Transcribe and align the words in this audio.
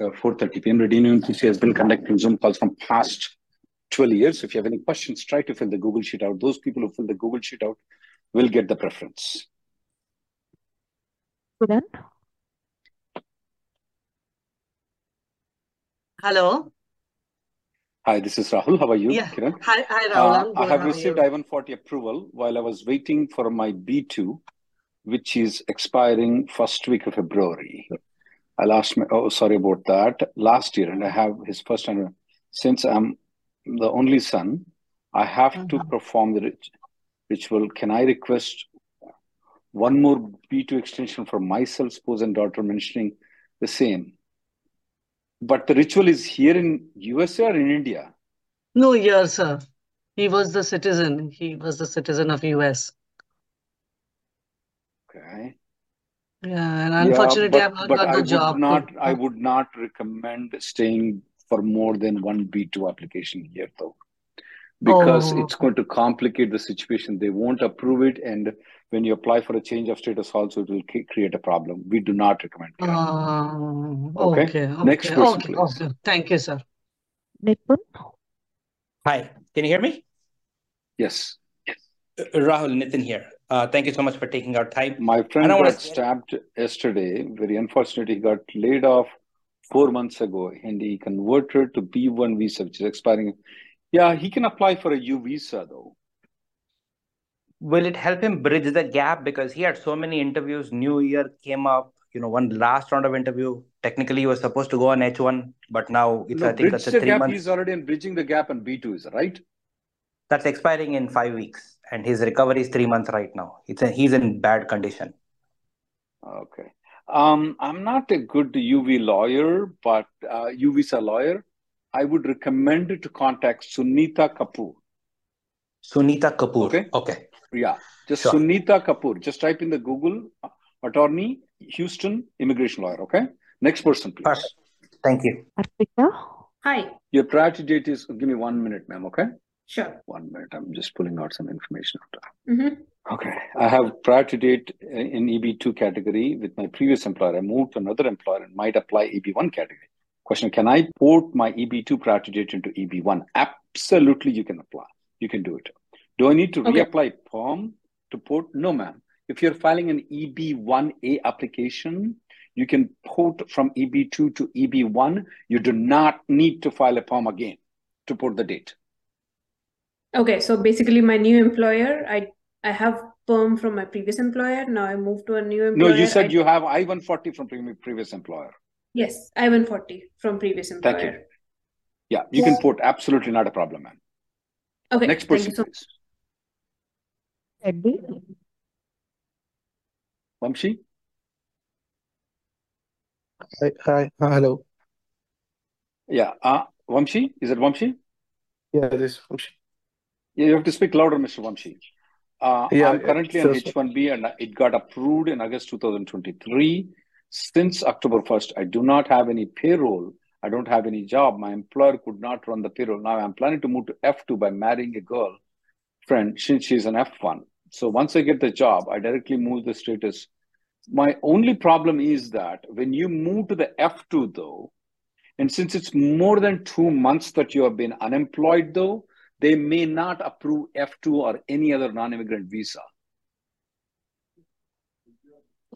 4.30 0.00 0.62
p.m. 0.62 0.78
Reddy 0.80 1.00
PC 1.00 1.40
has 1.48 1.58
been 1.58 1.72
conducting 1.72 2.18
Zoom 2.18 2.36
calls 2.36 2.58
from 2.58 2.76
past 2.76 3.36
12 3.92 4.12
years. 4.12 4.44
If 4.44 4.54
you 4.54 4.58
have 4.58 4.66
any 4.66 4.78
questions, 4.78 5.24
try 5.24 5.42
to 5.42 5.54
fill 5.54 5.70
the 5.70 5.78
Google 5.78 6.02
Sheet 6.02 6.22
out. 6.22 6.38
Those 6.40 6.58
people 6.58 6.82
who 6.82 6.90
fill 6.90 7.06
the 7.06 7.14
Google 7.14 7.40
Sheet 7.40 7.62
out 7.62 7.78
will 8.34 8.48
get 8.48 8.68
the 8.68 8.76
preference. 8.76 9.46
Kiran? 11.62 11.80
Hello. 16.22 16.72
Hi, 18.06 18.20
this 18.20 18.38
is 18.38 18.50
Rahul. 18.50 18.78
How 18.78 18.90
are 18.90 18.96
you, 18.96 19.10
Yeah. 19.10 19.28
Kiran? 19.30 19.54
Hi, 19.62 19.84
hi, 19.88 20.08
Rahul. 20.08 20.14
Uh, 20.14 20.50
I'm 20.50 20.58
I 20.58 20.60
good. 20.62 20.70
have 20.70 20.84
received 20.84 21.16
you? 21.16 21.22
I-140 21.24 21.72
approval 21.72 22.28
while 22.32 22.56
I 22.56 22.60
was 22.60 22.84
waiting 22.84 23.28
for 23.28 23.50
my 23.50 23.72
B2, 23.72 24.40
which 25.04 25.36
is 25.36 25.62
expiring 25.68 26.46
first 26.48 26.86
week 26.86 27.06
of 27.06 27.14
February. 27.14 27.88
I 28.58 28.64
lost 28.64 28.96
my, 28.96 29.04
oh, 29.10 29.28
sorry 29.28 29.56
about 29.56 29.84
that, 29.86 30.30
last 30.36 30.76
year, 30.76 30.90
and 30.90 31.04
I 31.04 31.10
have 31.10 31.36
his 31.46 31.60
first 31.60 31.88
and 31.88 32.14
since 32.50 32.84
I'm 32.84 33.18
the 33.66 33.90
only 33.90 34.18
son, 34.18 34.66
I 35.12 35.24
have 35.26 35.66
to 35.68 35.78
Mhm. 35.78 35.90
perform 35.90 36.34
the 36.34 36.40
rit- 36.40 36.70
ritual. 37.28 37.68
Can 37.70 37.90
I 37.90 38.02
request 38.02 38.66
one 39.72 40.00
more 40.00 40.32
B2 40.50 40.78
extension 40.78 41.26
for 41.26 41.38
myself, 41.40 41.92
spouse, 41.92 42.22
and 42.22 42.34
daughter, 42.34 42.62
mentioning 42.62 43.16
the 43.60 43.66
same? 43.66 44.16
But 45.42 45.66
the 45.66 45.74
ritual 45.74 46.08
is 46.08 46.24
here 46.24 46.56
in 46.56 46.90
USA 46.94 47.46
or 47.46 47.56
in 47.56 47.70
India? 47.70 48.14
No, 48.74 48.92
year, 48.92 49.26
sir. 49.26 49.58
He 50.16 50.28
was 50.28 50.52
the 50.52 50.62
citizen. 50.64 51.30
He 51.30 51.56
was 51.56 51.78
the 51.78 51.86
citizen 51.86 52.30
of 52.30 52.44
US. 52.44 52.92
Okay. 55.08 55.56
Yeah, 56.46 56.86
and 56.86 56.94
Yeah, 56.94 57.02
unfortunately, 57.02 57.60
I've 57.60 57.74
not 57.74 57.88
but 57.88 57.96
got 57.96 58.08
I 58.08 58.16
the 58.16 58.22
job 58.22 58.54
to. 58.54 58.60
not 58.60 58.90
I 59.00 59.12
would 59.12 59.36
not 59.36 59.68
recommend 59.76 60.54
staying 60.58 61.22
for 61.48 61.62
more 61.62 61.96
than 61.96 62.22
one 62.22 62.44
B2 62.46 62.88
application 62.88 63.48
here 63.52 63.68
though. 63.78 63.96
Because 64.82 65.32
Oh, 65.32 65.40
it's 65.42 65.54
going 65.54 65.74
to 65.76 65.84
complicate 65.84 66.50
the 66.52 66.58
situation. 66.58 67.18
They 67.18 67.30
won't 67.30 67.62
approve 67.62 68.02
it, 68.02 68.18
and 68.22 68.52
when 68.90 69.04
you 69.04 69.14
apply 69.14 69.40
for 69.40 69.56
a 69.56 69.60
change 69.60 69.88
of 69.88 69.98
status, 69.98 70.30
also 70.32 70.62
it 70.62 70.70
will 70.70 70.82
create 71.10 71.34
a 71.34 71.38
problem. 71.38 71.82
We 71.88 72.00
do 72.00 72.12
not 72.12 72.42
recommend 72.42 72.74
it. 72.78 72.88
um, 72.88 74.12
Okay. 74.16 74.42
okay, 74.42 74.66
Next 74.84 75.06
okay, 75.06 75.14
person, 75.14 75.40
okay, 75.40 75.54
please. 75.54 75.80
okay. 75.82 75.94
Thank 76.04 76.30
you, 76.30 76.38
sir. 76.38 76.58
Nipun? 77.42 77.78
Hi, 79.06 79.30
can 79.54 79.64
you 79.64 79.70
hear 79.70 79.80
me? 79.80 80.04
Yes, 80.98 81.38
Uh, 82.18 82.24
Rahul, 82.34 82.72
Nitin 82.80 83.02
here. 83.02 83.26
Uh, 83.48 83.66
thank 83.66 83.86
you 83.86 83.92
so 83.92 84.02
much 84.02 84.16
for 84.16 84.26
taking 84.26 84.56
our 84.56 84.64
time. 84.64 84.96
my 84.98 85.22
friend 85.22 85.48
got 85.48 85.62
to 85.64 85.80
stabbed 85.80 86.36
yesterday. 86.56 87.26
Very 87.28 87.56
unfortunate. 87.56 88.08
He 88.08 88.16
got 88.16 88.38
laid 88.54 88.84
off 88.84 89.06
four 89.70 89.90
months 89.90 90.20
ago, 90.20 90.50
and 90.62 90.80
he 90.80 90.98
converted 90.98 91.74
to 91.74 91.82
B1 91.82 92.38
visa, 92.38 92.64
which 92.64 92.80
is 92.80 92.86
expiring. 92.86 93.34
Yeah, 93.92 94.14
he 94.14 94.30
can 94.30 94.44
apply 94.44 94.76
for 94.76 94.92
a 94.92 94.98
U 94.98 95.22
visa 95.22 95.66
though. 95.68 95.94
Will 97.60 97.86
it 97.86 97.96
help 97.96 98.20
him 98.22 98.42
bridge 98.42 98.72
the 98.72 98.84
gap? 98.84 99.24
Because 99.24 99.52
he 99.52 99.62
had 99.62 99.78
so 99.78 99.96
many 99.96 100.20
interviews. 100.20 100.72
New 100.72 100.98
Year 101.00 101.30
came 101.42 101.66
up, 101.66 101.94
you 102.12 102.20
know, 102.20 102.28
one 102.28 102.50
last 102.50 102.92
round 102.92 103.06
of 103.06 103.14
interview. 103.14 103.62
Technically, 103.82 104.22
he 104.22 104.26
was 104.26 104.40
supposed 104.40 104.70
to 104.70 104.78
go 104.78 104.88
on 104.88 105.00
H1, 105.00 105.52
but 105.70 105.88
now 105.88 106.26
it's, 106.28 106.40
No, 106.40 106.48
I 106.48 106.52
think 106.52 106.72
that's 106.72 106.86
a 106.88 106.90
three 106.90 107.06
gap. 107.06 107.20
months. 107.20 107.32
He's 107.32 107.48
already 107.48 107.72
in 107.72 107.86
bridging 107.86 108.14
the 108.14 108.24
gap 108.24 108.50
on 108.50 108.60
B2, 108.60 108.94
is 108.96 109.06
right? 109.12 109.40
That's 110.28 110.44
expiring 110.44 110.94
in 110.94 111.08
five 111.08 111.32
weeks, 111.34 111.75
and 111.90 112.04
his 112.04 112.20
recovery 112.20 112.62
is 112.62 112.68
three 112.68 112.86
months 112.86 113.10
right 113.12 113.30
now. 113.34 113.58
It's 113.66 113.82
a, 113.82 113.88
he's 113.88 114.12
in 114.12 114.40
bad 114.40 114.68
condition. 114.68 115.14
Okay. 116.26 116.72
Um, 117.08 117.56
I'm 117.60 117.84
not 117.84 118.10
a 118.10 118.18
good 118.18 118.52
UV 118.52 119.00
lawyer, 119.00 119.72
but 119.82 120.06
uh, 120.28 120.46
U 120.46 120.82
a 120.92 121.00
lawyer. 121.00 121.44
I 121.92 122.04
would 122.04 122.26
recommend 122.26 123.00
to 123.02 123.08
contact 123.08 123.64
Sunita 123.64 124.34
Kapoor. 124.36 124.74
Sunita 125.82 126.36
Kapoor. 126.36 126.66
Okay. 126.66 126.86
Okay. 126.92 127.26
Yeah, 127.52 127.76
just 128.08 128.22
Sure. 128.24 128.32
Sunita 128.32 128.84
Kapoor. 128.84 129.20
Just 129.20 129.40
type 129.40 129.62
in 129.62 129.70
the 129.70 129.78
Google 129.78 130.28
uh, 130.42 130.48
attorney, 130.82 131.40
Houston 131.60 132.24
immigration 132.40 132.82
lawyer. 132.82 133.00
Okay. 133.02 133.22
Next 133.60 133.82
person, 133.82 134.12
please. 134.12 134.24
Perfect. 134.24 134.54
Thank 135.02 135.24
you. 135.24 135.46
Arpita? 135.58 136.10
Hi, 136.64 136.90
Your 137.12 137.24
priority 137.24 137.62
date 137.62 137.86
is. 137.86 138.06
Give 138.06 138.28
me 138.28 138.34
one 138.34 138.62
minute, 138.62 138.88
ma'am. 138.88 139.06
Okay. 139.06 139.26
Sure. 139.66 140.00
One 140.06 140.30
minute. 140.32 140.48
I'm 140.52 140.72
just 140.72 140.94
pulling 140.94 141.18
out 141.18 141.34
some 141.34 141.48
information. 141.48 142.00
Mm-hmm. 142.48 142.82
Okay. 143.12 143.34
I 143.58 143.68
have 143.68 144.02
prior 144.02 144.24
to 144.24 144.36
date 144.36 144.72
in 144.80 145.26
EB2 145.26 145.76
category 145.76 146.36
with 146.36 146.56
my 146.56 146.66
previous 146.68 147.04
employer. 147.06 147.36
I 147.36 147.40
moved 147.40 147.72
to 147.72 147.78
another 147.80 148.06
employer 148.06 148.44
and 148.44 148.54
might 148.54 148.76
apply 148.76 149.08
EB1 149.08 149.52
category. 149.52 149.88
Question 150.24 150.50
Can 150.50 150.66
I 150.68 150.88
port 150.98 151.34
my 151.34 151.52
EB2 151.52 152.00
prior 152.00 152.20
to 152.20 152.30
date 152.30 152.52
into 152.54 152.70
EB1? 152.70 153.22
Absolutely, 153.34 154.32
you 154.32 154.44
can 154.44 154.58
apply. 154.60 154.84
You 155.20 155.28
can 155.28 155.42
do 155.42 155.56
it. 155.56 155.68
Do 156.18 156.30
I 156.30 156.32
need 156.34 156.52
to 156.54 156.60
Okay. 156.60 156.84
reapply 156.84 157.12
perm 157.30 157.74
to 158.10 158.18
port? 158.18 158.46
No, 158.54 158.72
ma'am. 158.72 159.02
If 159.28 159.42
you're 159.42 159.54
filing 159.54 159.90
an 159.90 160.04
EB1A 160.10 161.20
application, 161.24 162.16
you 162.54 162.66
can 162.66 162.90
port 163.04 163.50
from 163.50 163.70
EB2 163.76 164.34
to 164.36 164.48
EB1. 164.56 165.24
You 165.48 165.58
do 165.58 165.72
not 165.72 166.20
need 166.28 166.62
to 166.62 166.70
file 166.70 166.96
a 166.98 167.02
perm 167.02 167.26
again 167.26 167.58
to 168.06 168.14
port 168.14 168.36
the 168.36 168.44
date. 168.44 168.74
Okay, 170.16 170.40
so 170.40 170.56
basically 170.56 171.00
my 171.00 171.16
new 171.16 171.38
employer, 171.38 172.04
I 172.08 172.28
I 172.64 172.72
have 172.72 173.02
perm 173.26 173.56
from 173.56 173.74
my 173.74 173.84
previous 173.84 174.18
employer. 174.18 174.64
Now 174.64 174.84
I 174.84 174.96
moved 174.96 175.26
to 175.26 175.36
a 175.36 175.42
new 175.42 175.64
employer. 175.64 175.90
No, 175.90 175.94
you 175.94 176.06
said 176.06 176.26
I, 176.26 176.28
you 176.28 176.44
have 176.44 176.64
I-140 176.64 177.36
from 177.36 177.48
previous 177.48 178.12
employer. 178.12 178.52
yes, 178.94 179.30
I-140 179.36 180.00
from 180.18 180.38
previous 180.38 180.70
employer. 180.70 180.98
Thank 180.98 181.14
you. 181.14 181.20
Yeah, 182.08 182.22
you 182.30 182.42
can 182.42 182.56
port. 182.62 182.80
Absolutely 182.82 183.32
not 183.32 183.46
a 183.46 183.50
problem, 183.50 183.82
ma'am. 183.82 184.00
Okay, 184.92 185.06
Next 185.06 185.24
thank 185.24 185.40
person, 185.40 185.50
you 185.50 185.56
so 185.56 185.64
please. 185.64 185.86
Reddy? 187.64 187.98
Vamshi? 190.42 190.78
Hi, 193.60 193.72
hi, 193.84 194.10
uh, 194.20 194.28
hello. 194.30 194.64
Yeah. 196.08 196.32
Uh, 196.40 196.64
Vamshi? 196.88 197.32
Is 197.40 197.50
it 197.50 197.58
Vamshi? 197.58 197.96
Yeah, 198.72 198.88
this 198.88 199.12
is 199.12 199.20
Yeah, 199.30 199.36
you 200.36 200.54
have 200.54 200.64
to 200.64 200.72
speak 200.72 200.94
louder, 200.94 201.18
Mr. 201.18 201.42
Vamshi. 201.44 201.78
Uh, 202.40 202.68
Yeah, 202.70 202.90
I'm 202.90 203.00
currently 203.00 203.40
on 203.40 203.46
so- 203.46 203.52
so- 203.54 203.70
H1B 203.70 204.12
and 204.12 204.26
it 204.38 204.54
got 204.54 204.74
approved 204.74 205.28
in 205.28 205.40
August 205.40 205.70
2023. 205.70 206.88
Since 207.30 207.82
October 207.82 208.22
1st, 208.22 208.52
I 208.56 208.64
do 208.64 208.82
not 208.82 209.08
have 209.08 209.28
any 209.28 209.46
payroll. 209.46 210.12
I 210.42 210.48
don't 210.48 210.68
have 210.68 210.86
any 210.86 211.04
job. 211.04 211.38
My 211.38 211.52
employer 211.52 211.98
could 211.98 212.20
not 212.20 212.46
run 212.46 212.62
the 212.62 212.70
payroll. 212.70 213.00
Now 213.00 213.18
I'm 213.18 213.32
planning 213.34 213.60
to 213.62 213.68
move 213.68 213.86
to 213.86 213.96
F2 214.04 214.38
by 214.38 214.50
marrying 214.50 214.96
a 214.96 215.00
girl 215.00 215.36
friend 216.06 216.38
since 216.38 216.64
she's 216.64 216.86
an 216.86 216.94
F1. 216.94 217.40
So 217.70 217.88
once 217.88 218.14
I 218.14 218.20
get 218.20 218.40
the 218.40 218.52
job, 218.52 218.88
I 218.88 219.00
directly 219.00 219.36
move 219.36 219.64
the 219.64 219.74
status. 219.74 220.28
My 220.88 221.16
only 221.22 221.54
problem 221.54 221.98
is 221.98 222.30
that 222.30 222.64
when 222.68 222.92
you 222.92 223.08
move 223.08 223.48
to 223.48 223.56
the 223.56 223.72
F2 223.78 224.32
though, 224.34 224.72
and 225.38 225.50
since 225.50 225.74
it's 225.74 225.92
more 225.94 226.38
than 226.38 226.64
two 226.64 226.90
months 226.90 227.32
that 227.32 227.54
you 227.54 227.64
have 227.64 227.76
been 227.76 227.94
unemployed 228.00 228.72
though, 228.72 229.06
they 229.40 229.54
may 229.54 229.84
not 229.84 230.20
approve 230.24 230.68
F2 230.76 231.12
or 231.12 231.40
any 231.48 231.72
other 231.72 231.92
non-immigrant 231.92 232.50
visa. 232.50 232.80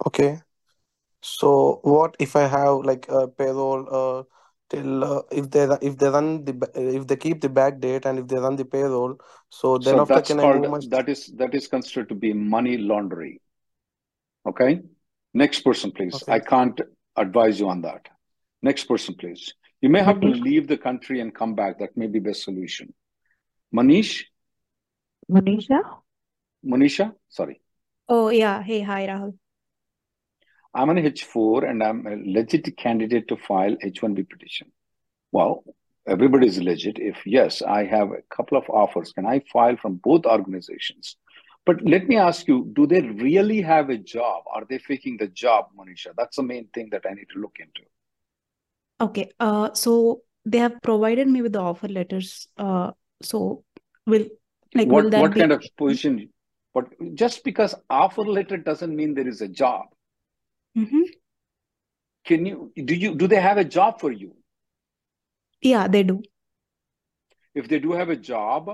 Okay. 0.07 0.41
So 1.23 1.81
what 1.83 2.17
if 2.19 2.37
I 2.37 2.47
have 2.47 2.79
like 2.85 3.07
a 3.09 3.29
payroll 3.29 3.87
uh 3.91 4.23
till 4.71 5.05
uh, 5.05 5.23
if 5.31 5.51
they 5.51 5.69
if 5.83 5.99
they 5.99 6.09
run 6.09 6.45
the 6.45 6.71
if 6.75 7.07
they 7.07 7.17
keep 7.17 7.41
the 7.43 7.49
back 7.51 7.81
date 7.81 8.07
and 8.07 8.19
if 8.19 8.27
they 8.27 8.37
run 8.37 8.57
the 8.57 8.65
payroll, 8.65 9.17
so 9.51 9.77
then 9.77 9.97
So 9.97 10.01
after 10.03 10.23
can 10.23 10.41
I 10.41 10.45
move 10.45 10.63
called 10.63 10.71
my 10.71 10.97
that 10.97 11.09
is 11.09 11.27
that 11.37 11.55
is 11.55 11.67
considered 11.67 12.09
to 12.09 12.15
be 12.15 12.33
money 12.33 12.79
laundering. 12.79 13.39
Okay. 14.47 14.81
Next 15.35 15.61
person, 15.61 15.93
please. 15.93 16.15
okay. 16.15 16.33
I 16.33 16.39
can't 16.41 16.81
advise 17.17 17.61
you 17.61 17.69
on 17.69 17.83
that. 17.83 18.09
Next 18.63 18.85
person, 18.85 19.15
please. 19.15 19.53
You 19.81 19.89
may 19.89 20.03
have 20.03 20.21
to 20.21 20.27
leave 20.27 20.67
the 20.67 20.77
country 20.77 21.21
and 21.21 21.35
come 21.35 21.55
back. 21.55 21.79
That 21.79 21.97
may 21.97 22.07
be 22.07 22.19
best 22.19 22.43
solution. 22.43 22.93
Manish, 23.75 24.25
Manisha? 25.31 25.81
Manisha, 26.65 27.15
sorry. 27.29 27.61
Oh, 28.09 28.29
yeah. 28.31 28.63
Hey, 28.63 28.81
hi, 28.81 29.07
Rahul. 29.07 29.35
I'm 30.75 30.91
an 30.91 30.97
H4 30.99 31.69
and 31.69 31.83
I'm 31.83 32.07
a 32.07 32.17
legit 32.25 32.77
candidate 32.77 33.29
to 33.29 33.37
file 33.37 33.77
H1B 33.77 34.29
petition. 34.29 34.73
Well, 35.33 35.65
everybody 36.07 36.49
is 36.49 36.61
legit. 36.61 36.99
If 36.99 37.27
yes, 37.27 37.63
I 37.63 37.85
have 37.85 38.11
a 38.11 38.23
couple 38.35 38.59
of 38.59 38.69
offers. 38.69 39.13
Can 39.13 39.27
I 39.27 39.43
file 39.53 39.77
from 39.77 39.97
both 39.97 40.27
organizations? 40.27 41.17
But 41.67 41.85
let 41.85 42.09
me 42.09 42.17
ask 42.17 42.49
you, 42.49 42.71
do 42.73 42.87
they 42.87 43.03
really 43.03 43.61
have 43.63 43.91
a 43.91 43.99
job? 43.99 44.45
Are 44.53 44.65
they 44.69 44.79
faking 44.79 45.19
the 45.19 45.29
job, 45.29 45.67
Manisha? 45.79 46.13
That's 46.17 46.37
the 46.37 46.43
main 46.43 46.69
thing 46.75 46.89
that 46.91 47.05
I 47.09 47.15
need 47.15 47.29
to 47.35 47.41
look 47.41 47.57
into. 47.61 47.83
Okay. 49.01 49.31
Uh, 49.39 49.73
so 49.75 50.23
they 50.45 50.59
have 50.59 50.81
provided 50.83 51.29
me 51.29 51.43
with 51.43 51.53
the 51.53 51.61
offer 51.61 51.89
letters. 51.89 52.49
Uh, 52.57 52.93
so 53.23 53.65
will 54.07 54.27
like 54.75 54.89
will 54.91 55.11
What 55.11 55.11
that 55.11 55.33
what 55.33 55.35
be 55.35 55.39
kind 55.39 55.53
of 55.53 55.65
position? 55.79 56.29
But 56.75 56.93
just 57.15 57.45
because 57.45 57.75
offer 57.89 58.21
letter 58.23 58.59
doesn't 58.59 58.95
mean 58.95 59.15
there 59.15 59.27
is 59.29 59.41
a 59.41 59.49
job. 59.49 59.87
hmm 60.75 61.05
Can 62.25 62.47
you 62.47 62.73
do 62.83 62.95
you 62.95 63.15
do 63.15 63.27
they 63.29 63.43
have 63.43 63.59
a 63.59 63.65
job 63.65 64.01
for 64.01 64.11
you? 64.11 64.35
Yeah, 65.63 65.89
they 65.89 66.03
do. 66.03 66.23
If 67.55 67.69
they 67.69 67.79
do 67.79 67.93
have 67.93 68.09
a 68.09 68.17
job, 68.17 68.71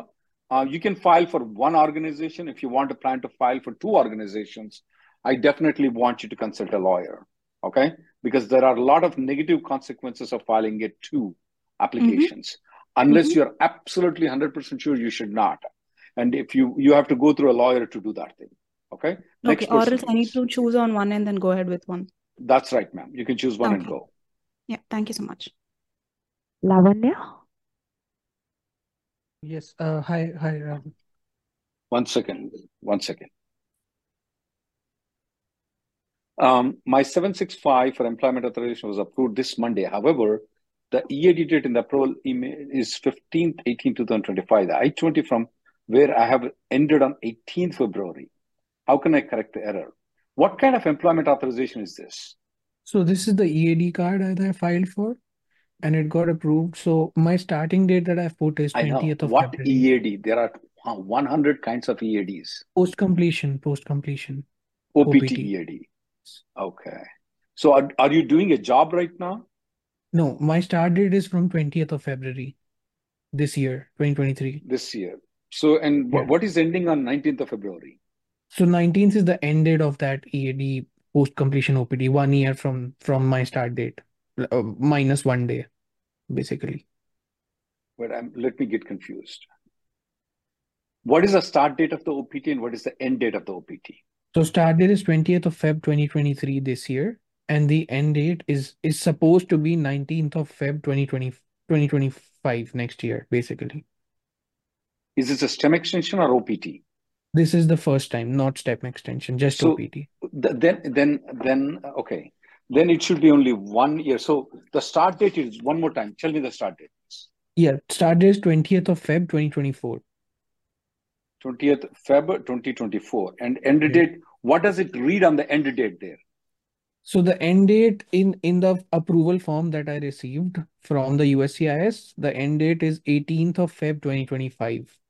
uh, 0.50 0.66
you 0.68 0.80
can 0.80 0.94
file 0.94 1.26
for 1.26 1.42
one 1.42 1.74
organization. 1.76 2.48
If 2.48 2.62
you 2.62 2.68
want 2.68 2.88
to 2.90 2.94
plan 2.94 3.20
to 3.22 3.28
file 3.28 3.60
for 3.60 3.72
two 3.74 3.90
organizations, 3.90 4.82
I 5.24 5.34
definitely 5.36 5.88
want 5.88 6.22
you 6.22 6.28
to 6.28 6.36
consult 6.36 6.72
a 6.74 6.78
lawyer. 6.78 7.26
Okay, 7.64 7.92
because 8.22 8.48
there 8.48 8.64
are 8.64 8.76
a 8.76 8.82
lot 8.82 9.02
of 9.02 9.18
negative 9.18 9.62
consequences 9.64 10.32
of 10.32 10.42
filing 10.46 10.80
it 10.82 11.00
two 11.02 11.34
hmm 11.98 12.26
applications. 12.28 12.58
Unless 12.96 13.28
hmm 13.28 13.34
you're 13.34 13.54
absolutely 13.60 14.26
100% 14.26 14.80
sure, 14.80 14.96
you 14.96 15.10
should 15.10 15.32
not. 15.32 15.58
And 16.16 16.34
if 16.34 16.54
you 16.54 16.74
you 16.78 16.94
have 16.94 17.08
to 17.08 17.16
go 17.16 17.32
through 17.34 17.50
a 17.50 17.58
lawyer 17.62 17.86
to 17.86 18.00
do 18.00 18.12
that 18.14 18.36
thing. 18.38 18.48
Okay, 18.92 19.18
Okay. 19.46 19.66
Or 19.70 19.80
else 19.80 20.04
I 20.08 20.14
need 20.14 20.32
to 20.32 20.46
choose 20.46 20.74
on 20.74 20.94
one 20.94 21.12
and 21.12 21.26
then 21.26 21.36
go 21.36 21.50
ahead 21.50 21.68
with 21.68 21.86
one. 21.86 22.08
That's 22.38 22.72
right, 22.72 22.92
ma'am. 22.94 23.10
You 23.12 23.24
can 23.24 23.36
choose 23.36 23.58
one 23.58 23.74
and 23.74 23.86
go. 23.86 24.10
Yeah. 24.68 24.78
Thank 24.90 25.08
you 25.08 25.14
so 25.14 25.22
much. 25.24 25.48
Lavanya? 26.64 27.14
Yes. 29.42 29.74
Uh, 29.78 30.00
hi, 30.00 30.32
hi, 30.40 30.52
Rahul. 30.54 30.92
One 31.88 32.06
second. 32.06 32.52
One 32.80 33.00
second. 33.00 33.30
Um, 36.38 36.78
my 36.84 37.02
765 37.02 37.96
for 37.96 38.04
employment 38.06 38.44
authorization 38.44 38.88
was 38.88 38.98
approved 38.98 39.36
this 39.36 39.56
Monday. 39.58 39.84
However, 39.84 40.42
the 40.96 41.14
EAD 41.14 41.48
date 41.48 41.66
in 41.66 41.74
the 41.74 41.80
approval 41.80 42.14
email 42.24 42.56
is 42.72 42.98
15th, 43.04 43.60
18, 43.66 43.94
2025. 43.94 44.68
The 44.68 44.76
I-20 44.76 45.26
from 45.26 45.48
where 45.86 46.18
I 46.18 46.26
have 46.26 46.44
ended 46.70 47.02
on 47.02 47.16
18th 47.24 47.74
February. 47.74 48.30
How 48.86 48.96
can 48.98 49.14
I 49.14 49.20
correct 49.20 49.54
the 49.54 49.64
error? 49.64 49.92
What 50.34 50.58
kind 50.58 50.74
of 50.74 50.86
employment 50.86 51.28
authorization 51.28 51.82
is 51.82 51.96
this? 51.96 52.36
So 52.84 53.02
this 53.02 53.28
is 53.28 53.36
the 53.36 53.44
EAD 53.44 53.94
card 53.94 54.22
that 54.22 54.40
I 54.40 54.52
filed 54.52 54.88
for, 54.88 55.16
and 55.82 55.96
it 55.96 56.08
got 56.08 56.28
approved. 56.28 56.76
So 56.76 57.12
my 57.16 57.36
starting 57.36 57.86
date 57.86 58.04
that 58.06 58.18
I've 58.18 58.38
put 58.38 58.60
is 58.60 58.72
I 58.74 58.82
know. 58.82 59.00
20th 59.00 59.22
of 59.22 59.30
What 59.30 59.50
February. 59.50 59.70
EAD? 59.70 60.22
There 60.22 60.38
are 60.38 60.52
100 60.84 61.62
kinds 61.62 61.88
of 61.88 61.98
EADs. 62.02 62.62
Post 62.74 62.96
completion, 62.96 63.58
post 63.58 63.84
completion, 63.84 64.44
OPT 64.94 65.16
OPT. 65.16 65.32
EAD. 65.32 65.80
Okay. 66.58 67.02
So 67.54 67.74
are, 67.74 67.90
are 67.98 68.12
you 68.12 68.22
doing 68.22 68.52
a 68.52 68.58
job 68.58 68.92
right 68.92 69.10
now? 69.18 69.46
No, 70.12 70.36
my 70.40 70.60
start 70.60 70.94
date 70.94 71.14
is 71.14 71.26
from 71.26 71.48
20th 71.48 71.92
of 71.92 72.02
February 72.02 72.56
this 73.32 73.56
year, 73.56 73.90
2023. 73.96 74.62
this 74.64 74.94
year. 74.94 75.18
So, 75.50 75.78
and 75.78 76.12
Yeah. 76.12 76.22
what 76.22 76.44
is 76.44 76.56
ending 76.56 76.88
on 76.88 77.04
19th 77.04 77.40
of 77.40 77.50
February? 77.50 78.00
So 78.48 78.64
19th 78.64 79.16
is 79.16 79.24
the 79.24 79.44
end 79.44 79.64
date 79.64 79.80
of 79.80 79.98
that 79.98 80.24
EAD 80.32 80.86
post 81.12 81.34
completion 81.36 81.76
OPT, 81.76 82.08
one 82.08 82.32
year 82.32 82.54
from 82.54 82.94
from 83.00 83.26
my 83.26 83.44
start 83.44 83.74
date, 83.74 84.00
uh, 84.38 84.62
minus 84.62 85.24
one 85.24 85.46
day, 85.46 85.66
basically. 86.32 86.86
But 87.98 88.12
I'm, 88.12 88.32
let 88.36 88.58
me 88.60 88.66
get 88.66 88.84
confused. 88.84 89.46
What 91.04 91.24
is 91.24 91.32
the 91.32 91.40
start 91.40 91.78
date 91.78 91.92
of 91.92 92.04
the 92.04 92.12
OPT 92.12 92.48
and 92.48 92.60
what 92.60 92.74
is 92.74 92.82
the 92.82 93.00
end 93.00 93.20
date 93.20 93.34
of 93.34 93.46
the 93.46 93.54
OPT? 93.54 93.94
So 94.34 94.42
start 94.42 94.78
date 94.78 94.90
is 94.90 95.02
20th 95.02 95.46
of 95.46 95.56
Feb 95.56 95.82
2023 95.82 96.60
this 96.60 96.90
year, 96.90 97.20
and 97.48 97.68
the 97.68 97.88
end 97.90 98.14
date 98.14 98.42
is 98.46 98.74
is 98.82 99.00
supposed 99.00 99.48
to 99.50 99.58
be 99.58 99.76
19th 99.76 100.36
of 100.36 100.50
Feb 100.50 100.82
2020, 100.82 101.30
2025 101.30 102.74
next 102.74 103.02
year, 103.02 103.26
basically. 103.30 103.84
Is 105.16 105.28
this 105.28 105.42
a 105.42 105.48
STEM 105.48 105.74
extension 105.74 106.18
or 106.18 106.34
OPT? 106.34 106.82
This 107.34 107.54
is 107.54 107.66
the 107.66 107.76
first 107.76 108.10
time, 108.10 108.36
not 108.36 108.58
STEM 108.58 108.78
extension, 108.84 109.38
just 109.38 109.58
So 109.60 109.72
OPT. 109.72 110.08
th- 110.42 110.56
then, 110.56 110.80
then, 110.84 111.20
then, 111.44 111.80
okay. 111.98 112.32
Then 112.68 112.90
it 112.90 113.02
should 113.02 113.20
be 113.20 113.30
only 113.30 113.52
one 113.52 113.98
year. 114.00 114.18
So 114.18 114.48
the 114.72 114.80
start 114.80 115.18
date 115.18 115.38
is 115.38 115.62
one 115.62 115.80
more 115.80 115.92
time. 115.92 116.16
Tell 116.18 116.32
me 116.32 116.40
the 116.40 116.50
start 116.50 116.78
date. 116.78 116.90
Yeah, 117.54 117.76
start 117.88 118.18
date 118.18 118.28
is 118.30 118.40
20th 118.40 118.88
of 118.88 119.00
Feb 119.00 119.28
2024. 119.28 120.00
20th 121.44 121.84
Feb 122.08 122.44
2024. 122.46 123.34
And 123.40 123.58
end 123.64 123.82
Yeah. 123.82 123.88
date, 123.88 124.18
what 124.42 124.62
does 124.62 124.78
it 124.78 124.94
read 124.96 125.22
on 125.24 125.36
the 125.36 125.48
end 125.50 125.64
date 125.76 126.00
there? 126.00 126.18
So 127.06 127.22
the 127.22 127.40
end 127.42 127.68
date 127.68 128.04
in 128.12 128.38
in 128.42 128.60
the 128.60 128.84
approval 128.92 129.38
form 129.38 129.70
that 129.70 129.88
I 129.88 129.96
received 129.96 130.58
from 130.82 131.16
the 131.16 131.24
USCIS, 131.32 132.12
the 132.18 132.36
end 132.36 132.58
date 132.58 132.82
is 132.82 133.00
18th 133.06 133.58
of 133.58 133.72
Feb 133.72 134.02
2025. 134.02 135.00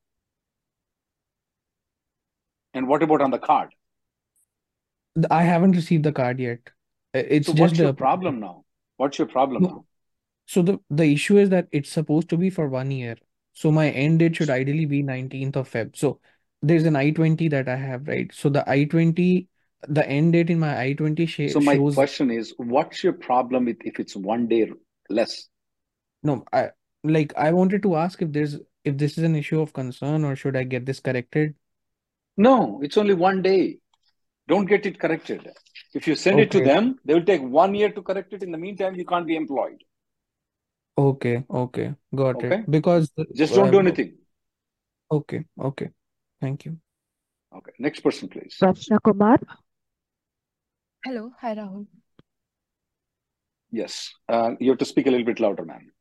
And 2.74 2.86
what 2.86 3.02
about 3.02 3.22
on 3.22 3.32
the 3.32 3.40
card? 3.40 3.74
I 5.30 5.42
haven't 5.42 5.72
received 5.72 6.04
the 6.04 6.12
card 6.12 6.40
yet. 6.40 6.60
It's 7.14 7.48
So 7.48 7.52
just 7.52 7.76
what's 7.76 7.80
the 7.80 7.88
your 7.88 7.94
problem 7.94 8.40
now? 8.40 8.66
What's 8.98 9.16
your 9.18 9.26
problem 9.28 9.64
No, 9.64 9.68
now? 9.68 9.86
so 10.46 10.62
the 10.62 10.80
the 10.90 11.04
issue 11.14 11.38
is 11.38 11.50
that 11.50 11.68
it's 11.72 11.90
supposed 11.90 12.28
to 12.30 12.36
be 12.36 12.50
for 12.50 12.68
one 12.68 12.90
year. 12.92 13.16
So 13.54 13.72
my 13.72 13.90
end 13.90 14.20
date 14.20 14.36
should 14.36 14.50
ideally 14.50 14.86
be 14.86 15.02
19th 15.02 15.56
of 15.56 15.70
Feb. 15.70 15.96
So 15.96 16.20
there's 16.62 16.84
an 16.84 16.96
I-20 16.96 17.48
that 17.50 17.68
I 17.68 17.76
have, 17.76 18.08
right? 18.08 18.32
So 18.34 18.48
the 18.50 18.68
I-20, 18.70 19.48
the 19.88 20.08
end 20.08 20.32
date 20.32 20.50
in 20.50 20.58
my 20.58 20.80
I-20 20.80 21.28
sh 21.28 21.52
So 21.52 21.60
my 21.60 21.74
shows 21.74 21.94
question 21.94 22.30
is, 22.30 22.54
what's 22.56 23.04
your 23.04 23.12
problem 23.12 23.66
with 23.66 23.76
if 23.84 24.00
it's 24.00 24.16
one 24.16 24.48
day 24.48 24.70
less? 25.08 25.48
no, 26.22 26.44
I 26.52 26.70
like 27.04 27.32
I 27.36 27.52
wanted 27.52 27.82
to 27.82 27.96
ask 27.96 28.20
if 28.22 28.32
there's 28.32 28.58
if 28.84 28.96
this 28.98 29.18
is 29.18 29.24
an 29.24 29.36
issue 29.36 29.60
of 29.60 29.72
concern 29.72 30.24
or 30.24 30.36
should 30.36 30.56
I 30.56 30.64
get 30.64 30.86
this 30.86 31.00
corrected? 31.00 31.54
No, 32.36 32.80
it's 32.82 32.96
only 32.96 33.14
one 33.14 33.42
day. 33.42 33.78
Don't 34.48 34.66
get 34.66 34.86
it 34.86 34.98
corrected. 35.00 35.50
If 35.92 36.06
you 36.06 36.14
send 36.14 36.38
it 36.40 36.50
to 36.52 36.60
them, 36.60 36.98
they 37.04 37.14
will 37.14 37.24
take 37.24 37.42
one 37.42 37.74
year 37.74 37.90
to 37.90 38.02
correct 38.02 38.32
it. 38.32 38.42
In 38.42 38.52
the 38.52 38.58
meantime, 38.58 38.94
you 38.94 39.04
can't 39.04 39.26
be 39.26 39.36
employed. 39.36 39.82
Okay, 40.96 41.44
okay, 41.50 41.94
got 42.14 42.42
it. 42.42 42.70
Because 42.70 43.10
Just 43.34 43.54
don't 43.54 43.70
do 43.70 43.78
uh, 43.78 43.80
anything. 43.80 44.16
okay, 45.10 45.44
okay. 45.60 45.90
Thank 46.40 46.64
you. 46.66 46.78
Okay. 47.56 47.72
Next 47.78 48.00
person, 48.00 48.28
please. 48.28 48.56
Rachna 48.60 48.98
Kumar? 49.02 49.38
Hello. 51.06 51.30
Hi, 51.40 51.54
Rahul. 51.54 51.86
Yes. 53.70 54.12
Uh, 54.28 54.56
you 54.58 54.70
have 54.70 54.78
to 54.78 54.84
speak 54.84 55.06
a 55.06 55.10
little 55.10 55.24
bit 55.24 55.38
louder, 55.38 55.64
ma'am. 55.64 55.92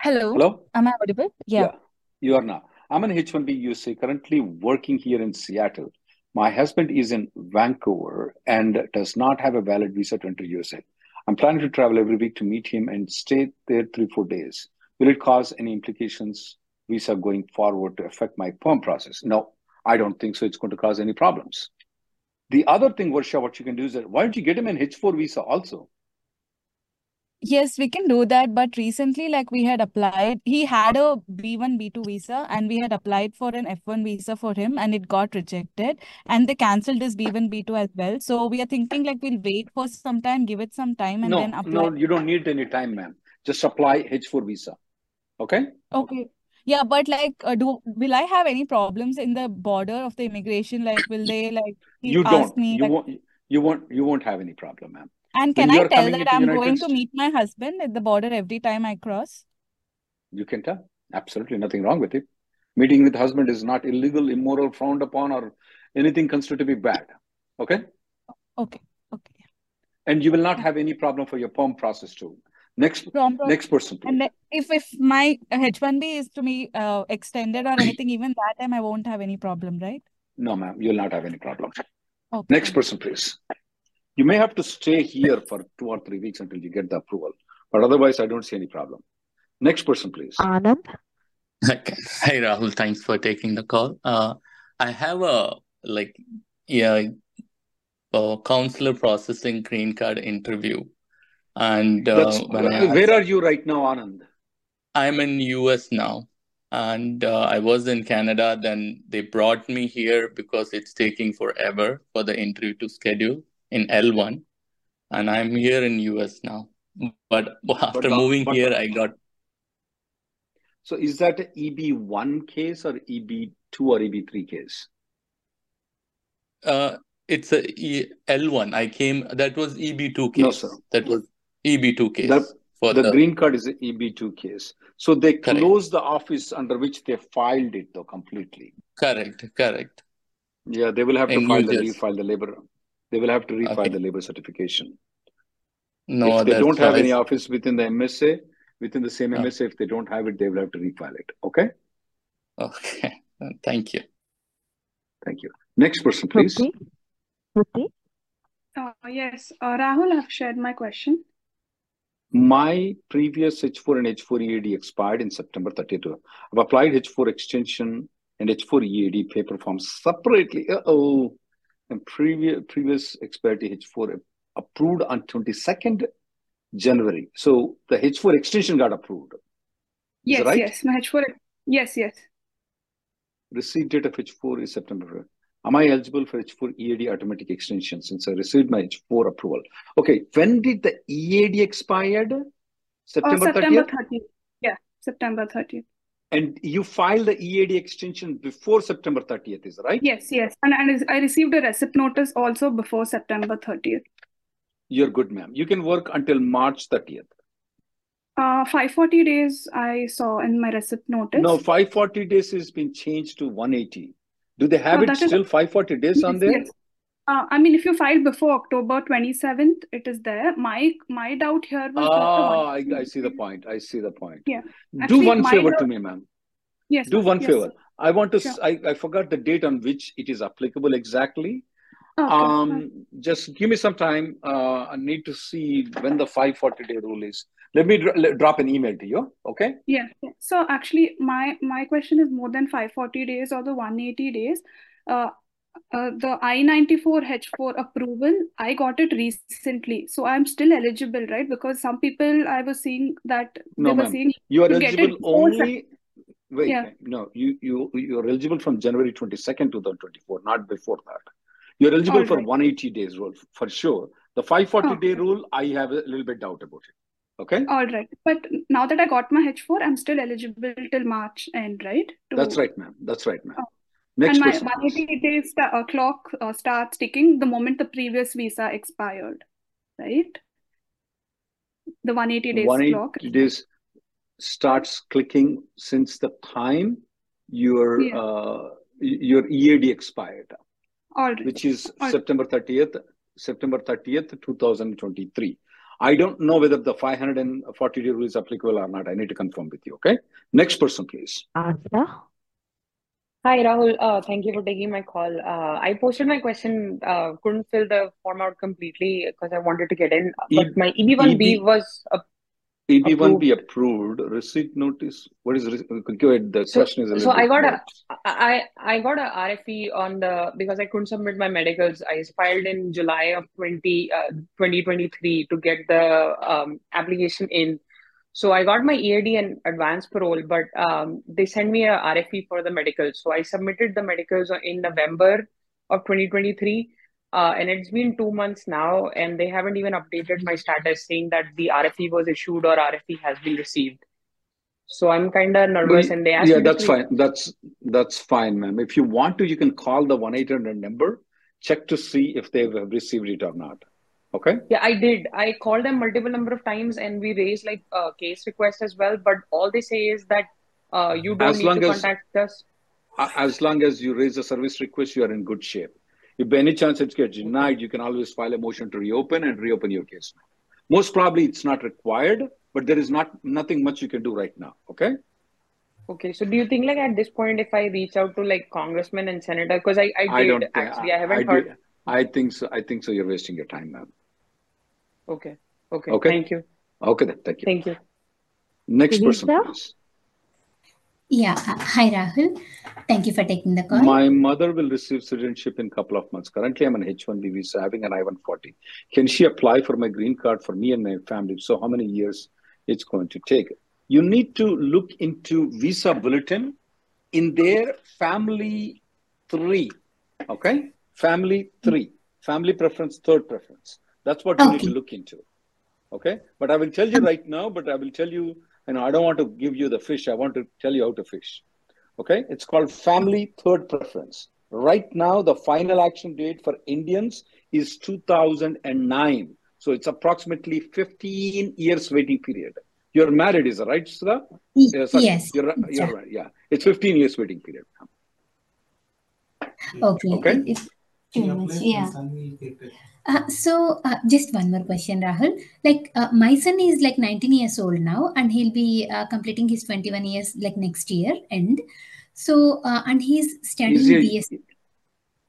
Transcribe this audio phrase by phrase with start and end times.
[0.00, 0.32] Hello.
[0.32, 0.62] Hello?
[0.74, 1.32] Am I audible?
[1.46, 1.60] Yeah.
[1.60, 1.72] Yeah,
[2.20, 2.62] you are now.
[2.90, 5.92] I'm an H-1B USA, currently working here in Seattle.
[6.34, 10.84] My husband is in Vancouver and does not have a valid visa to enter USA.
[11.28, 14.68] I'm planning to travel every week to meet him and stay there three, four days.
[14.98, 16.56] Will it cause any implications,
[16.90, 19.22] visa going forward, to affect my perm process?
[19.22, 19.52] No,
[19.86, 20.46] I don't think so.
[20.46, 21.70] It's going to cause any problems.
[22.50, 24.66] The other thing, Varsha, what you can do is that why don't you get him
[24.66, 25.88] an H4 visa also?
[27.40, 28.52] Yes, we can do that.
[28.52, 32.92] But recently, like we had applied, he had a B1, B2 visa, and we had
[32.92, 36.00] applied for an F1 visa for him, and it got rejected.
[36.26, 38.18] And they cancelled his B1, B2 as well.
[38.20, 41.32] So we are thinking like we'll wait for some time, give it some time, and
[41.32, 41.90] then No, apply.
[41.90, 43.14] no, you don't need any time, ma'am.
[43.44, 44.76] Just apply H4 visa.
[45.38, 45.66] Okay.
[45.92, 46.28] Okay.
[46.68, 50.24] Yeah, but like, uh, do will I have any problems in the border of the
[50.30, 50.84] immigration?
[50.84, 52.56] Like, will they like You ask don't.
[52.64, 53.20] me You like, won't.
[53.56, 53.84] You won't.
[53.98, 55.10] You won't have any problem, ma'am.
[55.42, 58.32] and can I tell that I'm United going to meet my husband at the border
[58.40, 59.44] every time I cross?
[60.30, 60.80] you can tell.
[61.14, 62.24] Absolutely nothing wrong with it.
[62.76, 65.54] Meeting with husband is not illegal, immoral, frowned upon, or
[65.96, 67.06] anything considered to be bad.
[67.58, 67.78] Okay.
[68.58, 68.80] Okay.
[69.14, 69.44] Okay.
[70.06, 72.36] And you will not have any problem for your perm process too.
[72.78, 74.28] Next, From next person, and please.
[74.28, 78.72] then if if my H1B is to be uh, extended or anything, even that time
[78.72, 80.02] I won't have any problem, right?
[80.36, 81.72] No, ma'am, you'll not have any problem.
[82.32, 82.54] Okay.
[82.54, 83.36] Next person, please.
[84.14, 86.96] You may have to stay here for two or three weeks until you get the
[86.98, 87.32] approval,
[87.72, 89.00] but otherwise, I don't see any problem.
[89.60, 90.36] Next person, please.
[90.38, 90.86] Anand,
[91.68, 91.96] Okay.
[92.20, 92.72] Hi, Rahul.
[92.74, 93.98] Thanks for taking the call.
[94.04, 94.34] Uh,
[94.78, 96.14] I have a like
[96.68, 97.02] yeah,
[98.12, 100.84] a counselor processing green card interview,
[101.58, 104.22] and uh, That's when I where are you right now, Anand?
[104.94, 106.28] I'm in US now,
[106.72, 108.58] and uh, I was in Canada.
[108.60, 113.86] Then they brought me here because it's taking forever for the interview to schedule in
[113.90, 114.42] L1,
[115.10, 116.68] and I'm here in US now.
[117.30, 119.10] But after But moving but here, I got
[120.82, 124.88] so is that a EB1 case or EB2 or EB3 case?
[126.64, 126.96] Uh,
[127.28, 128.74] it's a E- L1.
[128.74, 130.70] I came, that was EB2 No, sir.
[130.70, 130.80] case.
[130.92, 131.28] That was
[131.76, 134.74] EB2 The case for the the, green card is an EB2 case.
[134.96, 138.74] So they correct, closed the office under which they filed it though completely.
[138.98, 140.02] correct, correct.
[140.66, 142.56] Yeah, they will have to file the refile the labor.
[143.10, 143.88] They will have to refile Okay.
[143.96, 144.98] the labor certification.
[146.08, 147.00] No, If they don't have why.
[147.00, 148.40] any office within the MSA,
[148.80, 151.14] within the same Uh, MSA, if they don't have it, they will have to refile
[151.18, 151.30] it.
[151.44, 151.70] Okay?
[152.58, 153.22] okay.
[153.62, 154.00] Thank you.
[155.24, 155.50] Thank you.
[155.76, 156.56] Next person, please.
[156.56, 156.86] Shruti,
[157.56, 157.86] Shruti,
[158.76, 161.24] Uh, yes, uh, Rahul, I've shared my question.
[162.30, 166.20] My previous H4 and H4 EAD expired in September 32.
[166.52, 168.08] I've applied H4 extension
[168.38, 170.68] and H4 EAD paper forms separately.
[170.68, 171.34] Uh-oh.
[171.90, 174.20] And previous previous expiry H4
[174.56, 176.04] approved on 22nd
[176.76, 177.30] January.
[177.34, 179.32] So the H4 extension got approved.
[180.22, 180.58] Yes, right?
[180.58, 181.22] yes, my H4.
[181.66, 182.14] Yes, yes.
[183.50, 185.26] Receipt date of H4 is September.
[185.64, 189.62] Am I eligible for H4 EAD automatic extension since I received my H4 approval?
[189.98, 192.32] Okay, when did the EAD expired?
[193.04, 193.90] September September 30th?
[193.90, 194.20] 30th.
[194.60, 195.84] Yeah, September 30th.
[196.30, 200.00] And you filed the EAD extension before September 30th, is right?
[200.02, 200.54] Yes, yes.
[200.62, 204.02] And, and I received a receipt notice also before September 30th.
[204.90, 205.50] You're good, ma'am.
[205.54, 207.28] You can work until March 30th.
[208.36, 211.40] Uh, 540 days I saw in my receipt notice.
[211.42, 214.14] No, 540 days has been changed to 180.
[214.58, 216.58] Do they have Oh, it that is, still 540 days on there?
[216.58, 216.70] yes.
[217.28, 220.56] Uh, I mean, if you filed before October 27th, it is there.
[220.56, 223.66] My my doubt here was Ah, I, I see the point.
[223.66, 224.42] I see the point.
[224.46, 224.62] Yeah.
[225.08, 225.78] Do one favor doubt.
[225.80, 226.26] to me, ma'am.
[226.88, 227.66] Yes, Do one Yes, favor.
[227.66, 227.72] sir.
[227.98, 228.52] I want to, Sure.
[228.62, 231.64] I, I forgot the date on which it is applicable exactly.
[232.18, 232.34] Okay.
[232.34, 234.36] Um, just give me some time.
[234.42, 237.44] Uh, I need to see when the 540 day rule is.
[237.74, 239.32] Let me dr- drop an email to you.
[239.46, 239.74] Okay.
[239.86, 240.06] Yeah.
[240.38, 244.62] So actually, my my question is more than 540 days or the 180 days.
[245.06, 245.30] Uh,
[245.94, 251.48] uh, the I-94 H4 approval, I got it recently, so I'm still eligible, right?
[251.48, 254.12] Because some people I was seeing that they No, were ma'am.
[254.12, 255.86] saying You are to get it eligible only.
[256.50, 256.90] Wait, Yeah.
[257.00, 261.20] no, you you you are eligible from January 22nd, 2024, not before that.
[261.78, 262.46] You're eligible All for right.
[262.46, 264.10] 180 days rule for sure.
[264.34, 266.94] The 540 day rule, I have a little bit doubt about it.
[267.40, 267.64] Okay.
[267.68, 268.08] All right.
[268.24, 272.10] But now that I got my H4, I'm still eligible till March end, right?
[272.30, 272.94] That's right, ma'am.
[273.04, 273.56] That's right, ma'am.
[273.60, 273.64] oh.
[274.16, 278.68] Next And my 180 days uh, clock uh, starts ticking the moment the previous visa
[278.72, 279.44] expired,
[279.96, 280.26] right?
[282.02, 283.14] The 180 days clock.
[283.22, 283.64] 180 days
[284.40, 286.98] starts clicking since the time
[287.48, 288.18] your Yeah.
[288.18, 290.52] uh, your EAD expired,
[291.16, 291.44] right.
[291.44, 292.96] which is September 30th,
[293.36, 295.56] September 30th, 2023.
[296.00, 299.08] I don't know whether the 540 day rule is applicable or not.
[299.08, 299.94] I need to confirm with you.
[299.94, 300.18] Okay.
[300.52, 301.46] Next person, please.
[301.56, 302.20] Asha,
[303.44, 303.96] Hi, Rahul.
[303.98, 305.40] Uh, thank you for taking my call.
[305.40, 309.88] Uh, I posted my question, uh, couldn't fill the form out completely because I wanted
[309.90, 312.04] to get in, E- but my EB1B EB, was
[312.88, 314.20] uh, EB1B approved.
[314.20, 314.20] approved.
[314.20, 315.28] Receipt notice.
[315.42, 316.52] What is re- go ahead.
[316.52, 317.80] The So, question is so I got a.
[318.24, 322.02] I, I got a RFE on the, because I couldn't submit my medicals.
[322.08, 327.78] I filed in July of 20, uh, 2023 to get the um, application in.
[328.32, 332.46] So I got my EAD and advanced parole, but um, they sent me a RFE
[332.48, 333.20] for the medicals.
[333.22, 335.48] So I submitted the medicals in November
[335.90, 336.90] of 2023.
[337.32, 341.28] Uh, and it's been two months now, and they haven't even updated my status saying
[341.30, 344.02] that the RFE was issued or RFE has been received.
[344.86, 347.06] So I'm kind of nervous, and they asked yeah, that's fine.
[347.10, 348.78] That's that's fine, ma'am.
[348.78, 351.20] If you want to, you can call the one eight hundred number,
[351.60, 353.84] check to see if they've received it or not.
[354.32, 354.56] Okay.
[354.70, 355.26] Yeah, I did.
[355.34, 358.96] I called them multiple number of times, and we raised like a case request as
[358.96, 359.18] well.
[359.22, 360.44] But all they say is that
[360.90, 362.64] uh, you don't As need long to as- contact us.
[363.36, 365.90] As long as you raise a service request, you are in good shape.
[366.38, 369.44] If by any chance it gets denied, you can always file a motion to reopen
[369.44, 370.32] and reopen your case.
[370.88, 374.56] Most probably it's not required, but there is not nothing much you can do right
[374.56, 374.76] now.
[374.88, 375.14] Okay.
[376.08, 378.70] Okay, so do you think like at this point, if I reach out to like
[378.72, 381.76] congressman and senator, because I, I I did don't think actually, I haven't do- heard.
[382.06, 382.68] I think so.
[382.72, 383.12] I think so.
[383.12, 384.10] You're wasting your time, ma'am.
[385.28, 385.56] Okay,
[385.92, 386.28] okay, Okay.
[386.30, 386.62] thank you,
[387.02, 387.38] Okay then.
[387.44, 387.64] Thank you.
[387.66, 387.96] thank you.
[388.86, 389.92] Next person, please.
[391.28, 391.52] Yeah.
[391.52, 392.60] uh, Hi, Rahul.
[393.06, 394.02] Thank you for taking the call.
[394.02, 396.48] My mother will receive citizenship in a couple of months.
[396.48, 398.74] Currently, I'm on H-1B visa, having an I-140.
[399.12, 401.58] Can she apply for my green card for me and my family?
[401.58, 402.48] So, how many years
[402.86, 403.68] it's going to take?
[404.08, 406.74] You need to look into visa bulletin
[407.32, 409.02] in their family
[409.50, 409.90] three.
[410.48, 413.98] Okay, family three, family preference, third preference.
[414.24, 415.44] That's what you need to look into.
[416.10, 417.68] Okay, but I will tell you right now.
[417.68, 418.56] But I will tell you,
[418.88, 420.26] you know, I don't want to give you the fish.
[420.28, 421.62] I want to tell you how to fish.
[422.18, 424.48] Okay, it's called family third preference.
[424.70, 429.54] Right now, the final action date for Indians is 2009.
[429.78, 432.74] So it's approximately 15 years waiting period.
[433.12, 434.42] You're married, is right, Sudha?
[434.50, 434.88] Uh, y-
[435.22, 435.50] Yes.
[435.54, 436.30] You're, you're right.
[436.30, 437.84] Yeah, it's 15 years waiting period.
[440.02, 440.28] Okay.
[440.32, 440.62] Okay.
[440.66, 440.88] It's
[441.44, 441.80] too much.
[441.80, 442.12] Yeah.
[443.26, 445.60] Uh, so uh, just one more question, Rahul.
[445.84, 449.68] Like uh, my son is like 19 years old now, and he'll be uh, completing
[449.68, 451.80] his 21 years like next year end.
[452.32, 454.48] So uh, and he's Is he, BS.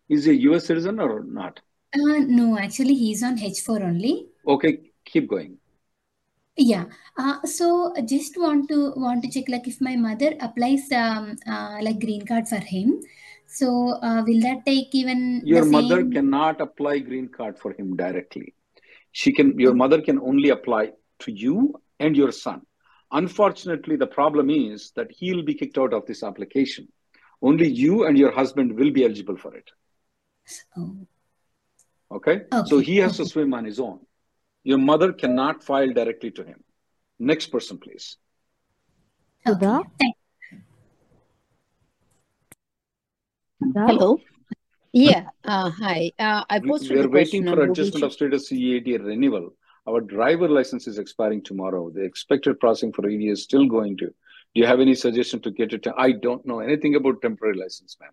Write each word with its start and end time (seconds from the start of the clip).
is 0.09 0.25
he 0.25 0.31
a 0.31 0.35
US 0.47 0.65
citizen 0.65 0.99
or 0.99 1.23
not? 1.23 1.61
Uh, 1.93 2.19
no, 2.27 2.57
actually 2.57 2.95
he's 2.95 3.23
on 3.23 3.37
H4 3.39 3.81
only. 3.81 4.27
Okay, 4.45 4.91
keep 5.05 5.27
going. 5.27 5.57
Yeah. 6.57 6.85
Uh, 7.17 7.41
so 7.45 7.93
just 8.05 8.37
want 8.37 8.67
to 8.69 8.91
want 8.97 9.23
to 9.23 9.29
check 9.31 9.47
like 9.47 9.67
if 9.67 9.79
my 9.79 9.95
mother 9.95 10.33
applies 10.41 10.91
um 10.91 11.37
uh, 11.47 11.79
like 11.81 11.99
green 11.99 12.25
card 12.25 12.47
for 12.49 12.57
him, 12.59 12.99
so 13.51 13.67
uh, 14.07 14.23
will 14.25 14.39
that 14.41 14.65
take 14.65 14.93
even 14.93 15.41
Your 15.43 15.65
the 15.65 15.71
mother 15.71 15.97
same? 15.97 16.11
cannot 16.11 16.61
apply 16.61 16.99
green 16.99 17.27
card 17.27 17.57
for 17.57 17.73
him 17.73 17.95
directly. 17.95 18.53
She 19.11 19.31
can. 19.33 19.59
Your 19.59 19.73
mother 19.73 20.01
can 20.01 20.19
only 20.19 20.49
apply 20.49 20.91
to 21.19 21.31
you 21.31 21.73
and 21.99 22.15
your 22.15 22.31
son. 22.31 22.61
Unfortunately, 23.11 23.95
the 23.95 24.07
problem 24.07 24.49
is 24.51 24.91
that 24.95 25.11
he'll 25.11 25.41
be 25.43 25.55
kicked 25.55 25.77
out 25.79 25.93
of 25.93 26.05
this 26.05 26.21
application. 26.23 26.87
Only 27.41 27.67
you 27.67 28.05
and 28.05 28.17
your 28.17 28.31
husband 28.31 28.73
will 28.77 28.91
be 28.91 29.03
eligible 29.03 29.37
for 29.37 29.55
it. 29.55 29.69
Oh, 30.77 30.95
Okay. 32.11 32.41
okay? 32.51 32.69
So 32.69 32.79
he 32.79 32.97
has 32.97 33.17
to 33.17 33.25
swim 33.25 33.53
on 33.53 33.65
his 33.65 33.79
own. 33.79 33.99
Your 34.63 34.77
mother 34.77 35.11
cannot 35.13 35.63
file 35.63 35.91
directly 35.91 36.31
to 36.31 36.43
him. 36.43 36.63
Next 37.17 37.47
person, 37.47 37.77
please. 37.79 38.17
Okay. 39.47 39.59
Sudha? 39.65 39.81
Thank 39.99 40.15
Sudha? 43.59 43.85
Hello. 43.87 44.17
Yeah. 44.93 45.29
Uh, 45.43 45.69
hi. 45.69 46.11
Uh, 46.17 46.43
I 46.49 46.59
posted 46.59 46.91
We 46.97 47.03
are 47.03 47.09
waiting 47.09 47.45
for 47.45 47.61
adjustment 47.61 48.03
of 48.03 48.13
status 48.13 48.49
CAD 48.49 49.01
renewal. 49.01 49.53
Our 49.87 50.01
driver 50.01 50.47
license 50.47 50.87
is 50.87 50.97
expiring 50.99 51.43
tomorrow. 51.43 51.89
The 51.89 52.03
expected 52.03 52.59
processing 52.59 52.93
for 52.93 53.07
ED 53.07 53.21
is 53.21 53.43
still 53.43 53.67
going 53.67 53.97
to. 53.97 54.05
Do 54.07 54.61
you 54.61 54.65
have 54.65 54.79
any 54.79 54.95
suggestion 54.95 55.41
to 55.41 55.51
get 55.51 55.73
it? 55.73 55.87
I 55.97 56.11
don't 56.11 56.45
know 56.45 56.59
anything 56.59 56.95
about 56.95 57.21
temporary 57.21 57.57
license, 57.57 57.97
ma'am. 57.99 58.11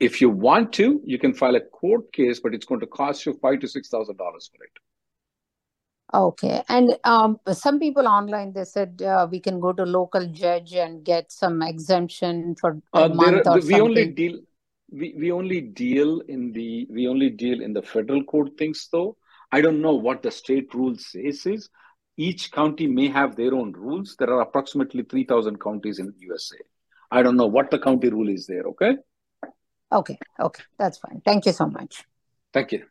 If 0.00 0.20
you 0.20 0.30
want 0.30 0.72
to, 0.74 1.00
you 1.04 1.18
can 1.18 1.34
file 1.34 1.56
a 1.56 1.60
court 1.60 2.12
case, 2.12 2.40
but 2.40 2.54
it's 2.54 2.66
going 2.66 2.80
to 2.80 2.86
cost 2.86 3.26
you 3.26 3.38
five 3.40 3.60
to 3.60 3.68
six 3.68 3.88
thousand 3.88 4.16
dollars 4.16 4.50
for 4.54 4.64
it. 4.64 4.70
Okay. 6.12 6.62
And 6.68 6.96
um, 7.04 7.38
some 7.52 7.78
people 7.78 8.08
online 8.08 8.52
they 8.52 8.64
said 8.64 9.00
uh, 9.02 9.28
we 9.30 9.38
can 9.40 9.60
go 9.60 9.72
to 9.72 9.84
local 9.84 10.26
judge 10.26 10.72
and 10.72 11.04
get 11.04 11.30
some 11.30 11.62
exemption 11.62 12.56
for 12.56 12.80
a 12.94 13.04
Uh, 13.04 13.08
month 13.08 13.46
are, 13.46 13.58
or 13.58 13.60
we 13.60 13.80
only 13.80 14.06
deal 14.06 14.40
we, 14.92 15.14
we 15.16 15.32
only 15.32 15.60
deal 15.60 16.20
in 16.20 16.52
the 16.52 16.86
we 16.90 17.06
only 17.08 17.30
deal 17.30 17.60
in 17.60 17.72
the 17.72 17.82
federal 17.82 18.22
court 18.24 18.56
things 18.58 18.88
though. 18.92 19.16
I 19.52 19.60
don't 19.60 19.80
know 19.80 19.94
what 19.94 20.22
the 20.22 20.30
state 20.30 20.72
rule 20.74 20.96
says 20.96 21.46
is. 21.46 21.68
Each 22.16 22.52
county 22.52 22.86
may 22.86 23.08
have 23.08 23.34
their 23.34 23.54
own 23.54 23.72
rules. 23.72 24.14
There 24.18 24.30
are 24.30 24.42
approximately 24.42 25.02
3,000 25.04 25.60
counties 25.60 25.98
in 25.98 26.12
USA. 26.18 26.58
I 27.10 27.22
don't 27.22 27.36
know 27.36 27.46
what 27.46 27.70
the 27.70 27.78
county 27.78 28.10
rule 28.10 28.28
is 28.28 28.46
there, 28.46 28.62
okay? 28.64 28.96
Okay. 29.90 30.18
Okay. 30.38 30.62
That's 30.78 30.98
fine. 30.98 31.22
Thank 31.24 31.46
you 31.46 31.52
so 31.52 31.66
much. 31.66 32.04
Thank 32.52 32.72
you. 32.72 32.84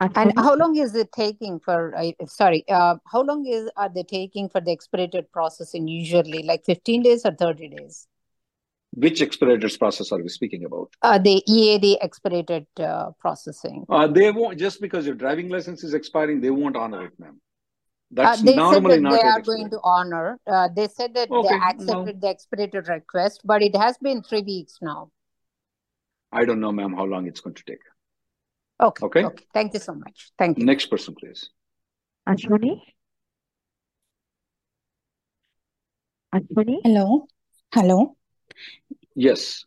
And 0.00 0.32
how 0.36 0.54
long 0.54 0.76
is 0.76 0.94
it 0.94 1.10
taking 1.10 1.58
for, 1.58 1.96
uh, 1.96 2.12
sorry, 2.26 2.64
uh, 2.68 2.96
how 3.10 3.22
long 3.22 3.46
is 3.46 3.68
are 3.76 3.88
they 3.88 4.04
taking 4.04 4.48
for 4.48 4.60
the 4.60 4.70
expedited 4.70 5.30
processing 5.32 5.88
usually? 5.88 6.42
Like 6.42 6.64
15 6.64 7.02
days 7.02 7.26
or 7.26 7.32
30 7.32 7.68
days? 7.68 8.06
Which 8.92 9.20
expedited 9.20 9.78
process 9.78 10.12
are 10.12 10.22
we 10.22 10.28
speaking 10.28 10.64
about? 10.64 10.90
Uh, 11.02 11.18
the 11.18 11.42
EAD 11.46 11.98
expedited 12.00 12.66
uh, 12.80 13.10
processing. 13.20 13.84
Uh, 13.88 14.06
they 14.06 14.30
won't, 14.32 14.58
just 14.58 14.80
because 14.80 15.06
your 15.06 15.14
driving 15.14 15.48
license 15.48 15.84
is 15.84 15.94
expiring, 15.94 16.40
they 16.40 16.50
won't 16.50 16.76
honor 16.76 17.04
it, 17.04 17.12
ma'am. 17.18 17.40
Uh, 18.10 18.22
That's 18.22 18.42
they 18.42 18.54
said 18.54 18.84
that 18.84 19.00
not 19.02 19.12
they 19.12 19.28
are 19.28 19.42
going 19.42 19.68
to 19.70 19.78
honor. 19.84 20.40
Uh, 20.46 20.68
they 20.74 20.88
said 20.88 21.14
that 21.14 21.28
they 21.28 21.36
Okay, 21.36 21.56
no, 21.56 21.62
accepted 21.68 22.20
the 22.22 22.28
expedited 22.28 22.88
request, 22.88 23.42
but 23.44 23.62
it 23.62 23.76
has 23.76 23.98
been 23.98 24.22
three 24.22 24.40
weeks 24.40 24.78
now. 24.80 25.10
I 26.32 26.46
don't 26.46 26.60
know, 26.60 26.72
ma'am, 26.72 26.94
how 26.94 27.04
long 27.04 27.26
it's 27.26 27.40
going 27.40 27.54
to 27.54 27.64
take. 27.64 27.80
Okay. 28.80 29.04
Okay? 29.04 29.24
Okay. 29.24 29.44
Thank 29.52 29.74
you 29.74 29.80
so 29.80 29.94
much. 29.94 30.30
Thank 30.38 30.58
you. 30.58 30.64
Next 30.64 30.86
person, 30.86 31.14
please. 31.14 31.50
Ashwini? 32.26 32.80
Ashwini? 36.34 36.78
Hello. 36.84 37.26
Hello. 37.74 38.17
Yes. 39.14 39.64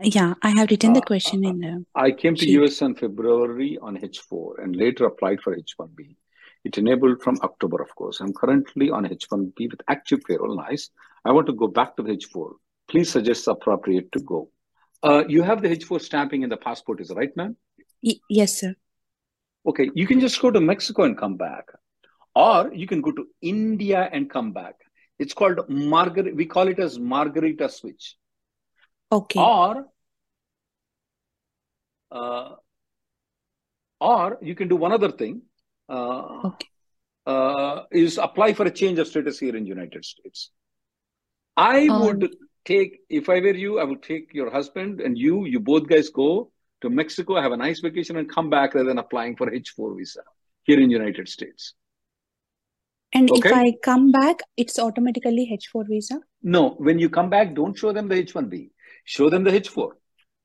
Yeah, 0.00 0.34
I 0.42 0.50
have 0.58 0.70
written 0.70 0.92
the 0.92 1.00
Uh, 1.00 1.04
question 1.04 1.44
in 1.44 1.58
the 1.60 1.84
I 1.94 2.10
came 2.10 2.34
to 2.34 2.44
sheet. 2.44 2.60
US 2.62 2.82
in 2.82 2.94
February 2.94 3.78
on 3.80 3.96
H4 3.96 4.62
and 4.62 4.74
later 4.76 5.06
applied 5.06 5.40
for 5.40 5.54
H1B. 5.56 6.16
It 6.64 6.78
enabled 6.78 7.22
from 7.22 7.38
October, 7.42 7.82
of 7.82 7.94
course. 7.94 8.20
I'm 8.20 8.32
currently 8.32 8.90
on 8.90 9.04
H1B 9.06 9.70
with 9.70 9.80
active 9.88 10.20
payroll. 10.26 10.56
Nice. 10.56 10.90
I 11.24 11.32
want 11.32 11.46
to 11.46 11.52
go 11.52 11.68
back 11.68 11.96
to 11.96 12.02
the 12.02 12.12
H4. 12.16 12.52
Please 12.88 13.10
suggest 13.10 13.46
appropriate 13.48 14.10
to 14.12 14.20
go. 14.20 14.50
Uh, 15.02 15.24
you 15.28 15.42
have 15.42 15.60
the 15.62 15.68
H4 15.68 16.00
stamping 16.00 16.42
in 16.42 16.48
the 16.48 16.56
passport, 16.56 17.00
is 17.00 17.10
right, 17.10 17.34
ma'am? 17.36 17.56
Y- 18.02 18.20
yes, 18.30 18.58
sir. 18.60 18.74
Okay, 19.66 19.90
you 19.94 20.06
can 20.06 20.20
just 20.20 20.40
go 20.40 20.50
to 20.50 20.60
Mexico 20.60 21.04
and 21.04 21.16
come 21.16 21.36
back, 21.36 21.66
or 22.34 22.70
you 22.74 22.86
can 22.86 23.00
go 23.00 23.12
to 23.12 23.26
India 23.40 24.08
and 24.12 24.28
come 24.28 24.52
back. 24.52 24.74
It's 25.18 25.32
called 25.32 25.60
Margaret. 25.68 26.34
We 26.34 26.46
call 26.46 26.68
it 26.68 26.78
as 26.78 26.98
Margarita 26.98 27.68
switch. 27.68 28.16
Okay. 29.14 29.40
Or, 29.40 29.86
uh, 32.10 32.54
or 34.00 34.38
you 34.42 34.54
can 34.54 34.68
do 34.68 34.76
one 34.76 34.92
other 34.92 35.10
thing. 35.12 35.42
Uh, 35.88 36.48
Okay. 36.48 36.68
uh, 37.26 37.84
is 37.90 38.18
apply 38.18 38.52
for 38.54 38.66
a 38.66 38.70
change 38.70 38.98
of 38.98 39.06
status 39.06 39.38
here 39.38 39.56
in 39.56 39.66
United 39.66 40.04
States. 40.04 40.50
I 41.56 41.86
Um, 41.88 42.00
would 42.02 42.24
take, 42.64 43.00
if 43.08 43.28
I 43.28 43.40
were 43.40 43.54
you, 43.64 43.78
I 43.78 43.84
would 43.84 44.02
take 44.02 44.34
your 44.34 44.50
husband 44.50 45.00
and 45.00 45.16
you, 45.16 45.44
you 45.46 45.60
both 45.60 45.86
guys 45.86 46.08
go 46.10 46.50
to 46.82 46.90
Mexico, 46.90 47.40
have 47.40 47.52
a 47.52 47.56
nice 47.56 47.80
vacation, 47.80 48.16
and 48.16 48.28
come 48.28 48.50
back 48.50 48.74
rather 48.74 48.88
than 48.88 48.98
applying 48.98 49.36
for 49.36 49.50
H4 49.50 49.96
visa 49.96 50.22
here 50.64 50.80
in 50.80 50.90
United 50.90 51.28
States. 51.28 51.74
And 53.12 53.30
if 53.32 53.46
I 53.46 53.74
come 53.82 54.10
back, 54.10 54.40
it's 54.56 54.78
automatically 54.78 55.48
H4 55.56 55.86
visa? 55.88 56.20
No, 56.42 56.70
when 56.88 56.98
you 56.98 57.08
come 57.08 57.30
back, 57.30 57.54
don't 57.54 57.78
show 57.78 57.92
them 57.92 58.08
the 58.08 58.16
H1B. 58.16 58.70
Show 59.04 59.30
them 59.30 59.44
the 59.44 59.50
H4. 59.50 59.90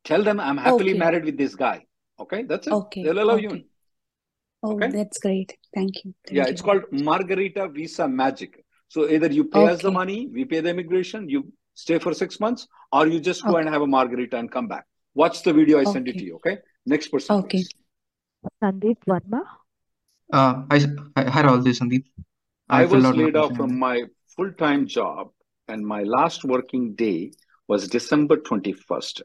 Tell 0.03 0.23
them 0.23 0.39
I'm 0.39 0.57
happily 0.57 0.91
Okay. 0.91 0.99
married 0.99 1.25
with 1.25 1.37
this 1.37 1.55
guy. 1.55 1.85
Okay, 2.19 2.43
that's 2.43 2.67
it. 2.67 2.73
Okay, 2.73 3.03
They'll 3.03 3.21
allow 3.23 3.35
you 3.35 3.49
okay. 3.49 3.57
in. 3.59 3.65
Oh, 4.63 4.73
Okay? 4.75 4.89
that's 4.91 5.19
great. 5.19 5.57
Thank 5.73 6.03
you. 6.03 6.13
Thank 6.25 6.37
Yeah, 6.37 6.45
you 6.45 6.51
it's 6.51 6.61
called 6.61 6.83
Margarita 6.91 7.69
Visa 7.69 8.07
Magic. 8.07 8.65
So 8.89 9.07
either 9.09 9.27
you 9.31 9.45
pay 9.45 9.65
us 9.67 9.81
the 9.81 9.91
money, 9.91 10.27
we 10.27 10.45
pay 10.45 10.59
the 10.59 10.69
immigration, 10.69 11.29
you 11.29 11.51
stay 11.75 11.99
for 11.99 12.13
six 12.13 12.39
months, 12.39 12.67
or 12.91 13.07
you 13.07 13.19
just 13.19 13.45
go 13.45 13.57
and 13.57 13.69
have 13.69 13.81
a 13.81 13.87
margarita 13.87 14.37
and 14.37 14.51
come 14.51 14.67
back. 14.67 14.85
Watch 15.13 15.43
the 15.43 15.53
video, 15.53 15.79
I 15.79 15.85
send 15.85 16.07
it 16.09 16.17
to 16.17 16.23
you. 16.25 16.35
Okay. 16.35 16.57
Next 16.85 17.07
person, 17.07 17.35
Okay. 17.37 17.49
please. 17.49 17.69
Sandeep 18.63 18.97
Verma. 19.07 19.41
Uh, 20.31 20.63
hi, 20.71 20.79
hi, 21.15 21.23
hi 21.29 21.43
Rahul, 21.43 21.63
this 21.63 21.79
Sandeep. 21.79 22.05
I 22.69 22.81
I 22.81 22.85
was 22.85 23.03
laid 23.05 23.35
off 23.35 23.55
from 23.55 23.77
my 23.79 24.03
full-time 24.35 24.87
job, 24.87 25.31
and 25.67 25.85
my 25.85 26.03
last 26.03 26.43
working 26.43 26.95
day 26.95 27.31
was 27.69 27.87
December 27.87 28.35
21st. 28.35 29.21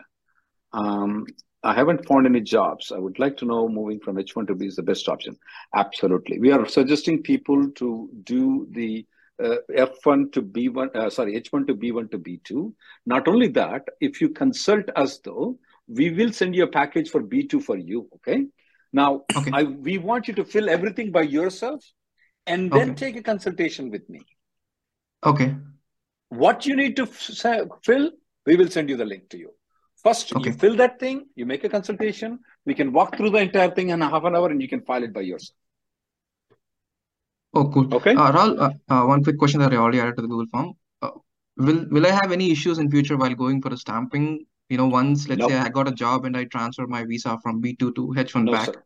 Um, 0.72 1.26
I 1.62 1.72
haven't 1.74 2.06
found 2.06 2.26
any 2.26 2.42
jobs. 2.42 2.92
I 2.92 2.98
would 2.98 3.18
like 3.18 3.38
to 3.38 3.46
know 3.46 3.68
moving 3.68 3.98
from 3.98 4.16
H1 4.16 4.46
to 4.48 4.54
B 4.54 4.66
is 4.66 4.76
the 4.76 4.82
best 4.82 5.08
option. 5.08 5.36
Absolutely. 5.74 6.38
We 6.38 6.52
are 6.52 6.68
suggesting 6.68 7.22
people 7.22 7.70
to 7.76 8.10
do 8.22 8.68
the 8.70 9.06
uh, 9.42 9.56
F1 9.74 10.32
to 10.32 10.42
B1, 10.42 10.94
uh, 10.94 11.08
sorry, 11.10 11.40
H1 11.40 11.66
to 11.68 11.74
B1 11.74 12.10
to 12.10 12.18
B2. 12.18 12.72
Not 13.06 13.26
only 13.26 13.48
that, 13.48 13.88
if 14.00 14.20
you 14.20 14.28
consult 14.28 14.84
us 14.94 15.18
though, 15.18 15.58
we 15.88 16.10
will 16.10 16.32
send 16.32 16.54
you 16.54 16.64
a 16.64 16.68
package 16.70 17.08
for 17.08 17.22
B2 17.22 17.62
for 17.62 17.78
you. 17.78 18.08
Okay. 18.16 18.44
Now, 18.92 19.22
Okay. 19.34 19.50
I, 19.52 19.62
we 19.64 19.96
want 19.98 20.28
you 20.28 20.34
to 20.34 20.44
fill 20.44 20.68
everything 20.68 21.10
by 21.10 21.22
yourself 21.22 21.82
and 22.46 22.70
then 22.70 22.90
Okay. 22.90 23.06
take 23.06 23.16
a 23.16 23.22
consultation 23.22 23.90
with 23.90 24.08
me. 24.10 24.20
Okay. 25.24 25.56
What 26.28 26.66
you 26.66 26.76
need 26.76 26.96
to 26.96 27.06
fill, 27.06 28.10
we 28.46 28.56
will 28.56 28.68
send 28.68 28.88
you 28.88 28.96
the 28.96 29.04
link 29.04 29.28
to 29.30 29.38
you. 29.38 29.50
First, 30.02 30.32
you 30.44 30.52
fill 30.52 30.76
that 30.76 31.00
thing, 31.00 31.26
you 31.34 31.46
make 31.46 31.64
a 31.64 31.68
consultation, 31.68 32.40
we 32.66 32.74
can 32.74 32.92
walk 32.92 33.16
through 33.16 33.30
the 33.30 33.38
entire 33.38 33.70
thing 33.70 33.88
in 33.88 34.02
a 34.02 34.08
half 34.08 34.24
an 34.24 34.36
hour 34.36 34.50
and 34.50 34.60
you 34.60 34.68
can 34.68 34.82
file 34.82 35.02
it 35.02 35.14
by 35.14 35.22
yourself. 35.22 35.56
Oh, 37.54 37.70
cool. 37.70 37.94
Okay? 37.94 38.14
Uh, 38.14 38.32
Rahul, 38.32 38.60
uh, 38.60 38.70
uh, 38.92 39.06
one 39.06 39.22
quick 39.22 39.38
question 39.38 39.60
that 39.60 39.72
I 39.72 39.76
already 39.76 40.00
added 40.00 40.16
to 40.16 40.22
the 40.22 40.28
Google 40.28 40.46
form. 40.46 40.72
Uh, 41.00 41.10
will 41.56 41.86
will 41.90 42.06
I 42.06 42.10
have 42.10 42.32
any 42.32 42.50
issues 42.50 42.78
in 42.78 42.90
future 42.90 43.16
while 43.16 43.34
going 43.34 43.62
for 43.62 43.72
a 43.72 43.76
stamping? 43.76 44.44
You 44.68 44.78
know, 44.78 44.88
once 44.88 45.28
let's 45.28 45.46
say 45.46 45.56
I 45.56 45.68
got 45.68 45.88
a 45.88 45.92
job 45.92 46.24
and 46.24 46.36
I 46.36 46.44
transfer 46.44 46.86
my 46.86 47.04
visa 47.04 47.38
from 47.42 47.62
B2 47.62 47.94
to 47.94 48.14
H1 48.16 48.44
No, 48.44 48.52
back. 48.52 48.66
sir. 48.66 48.84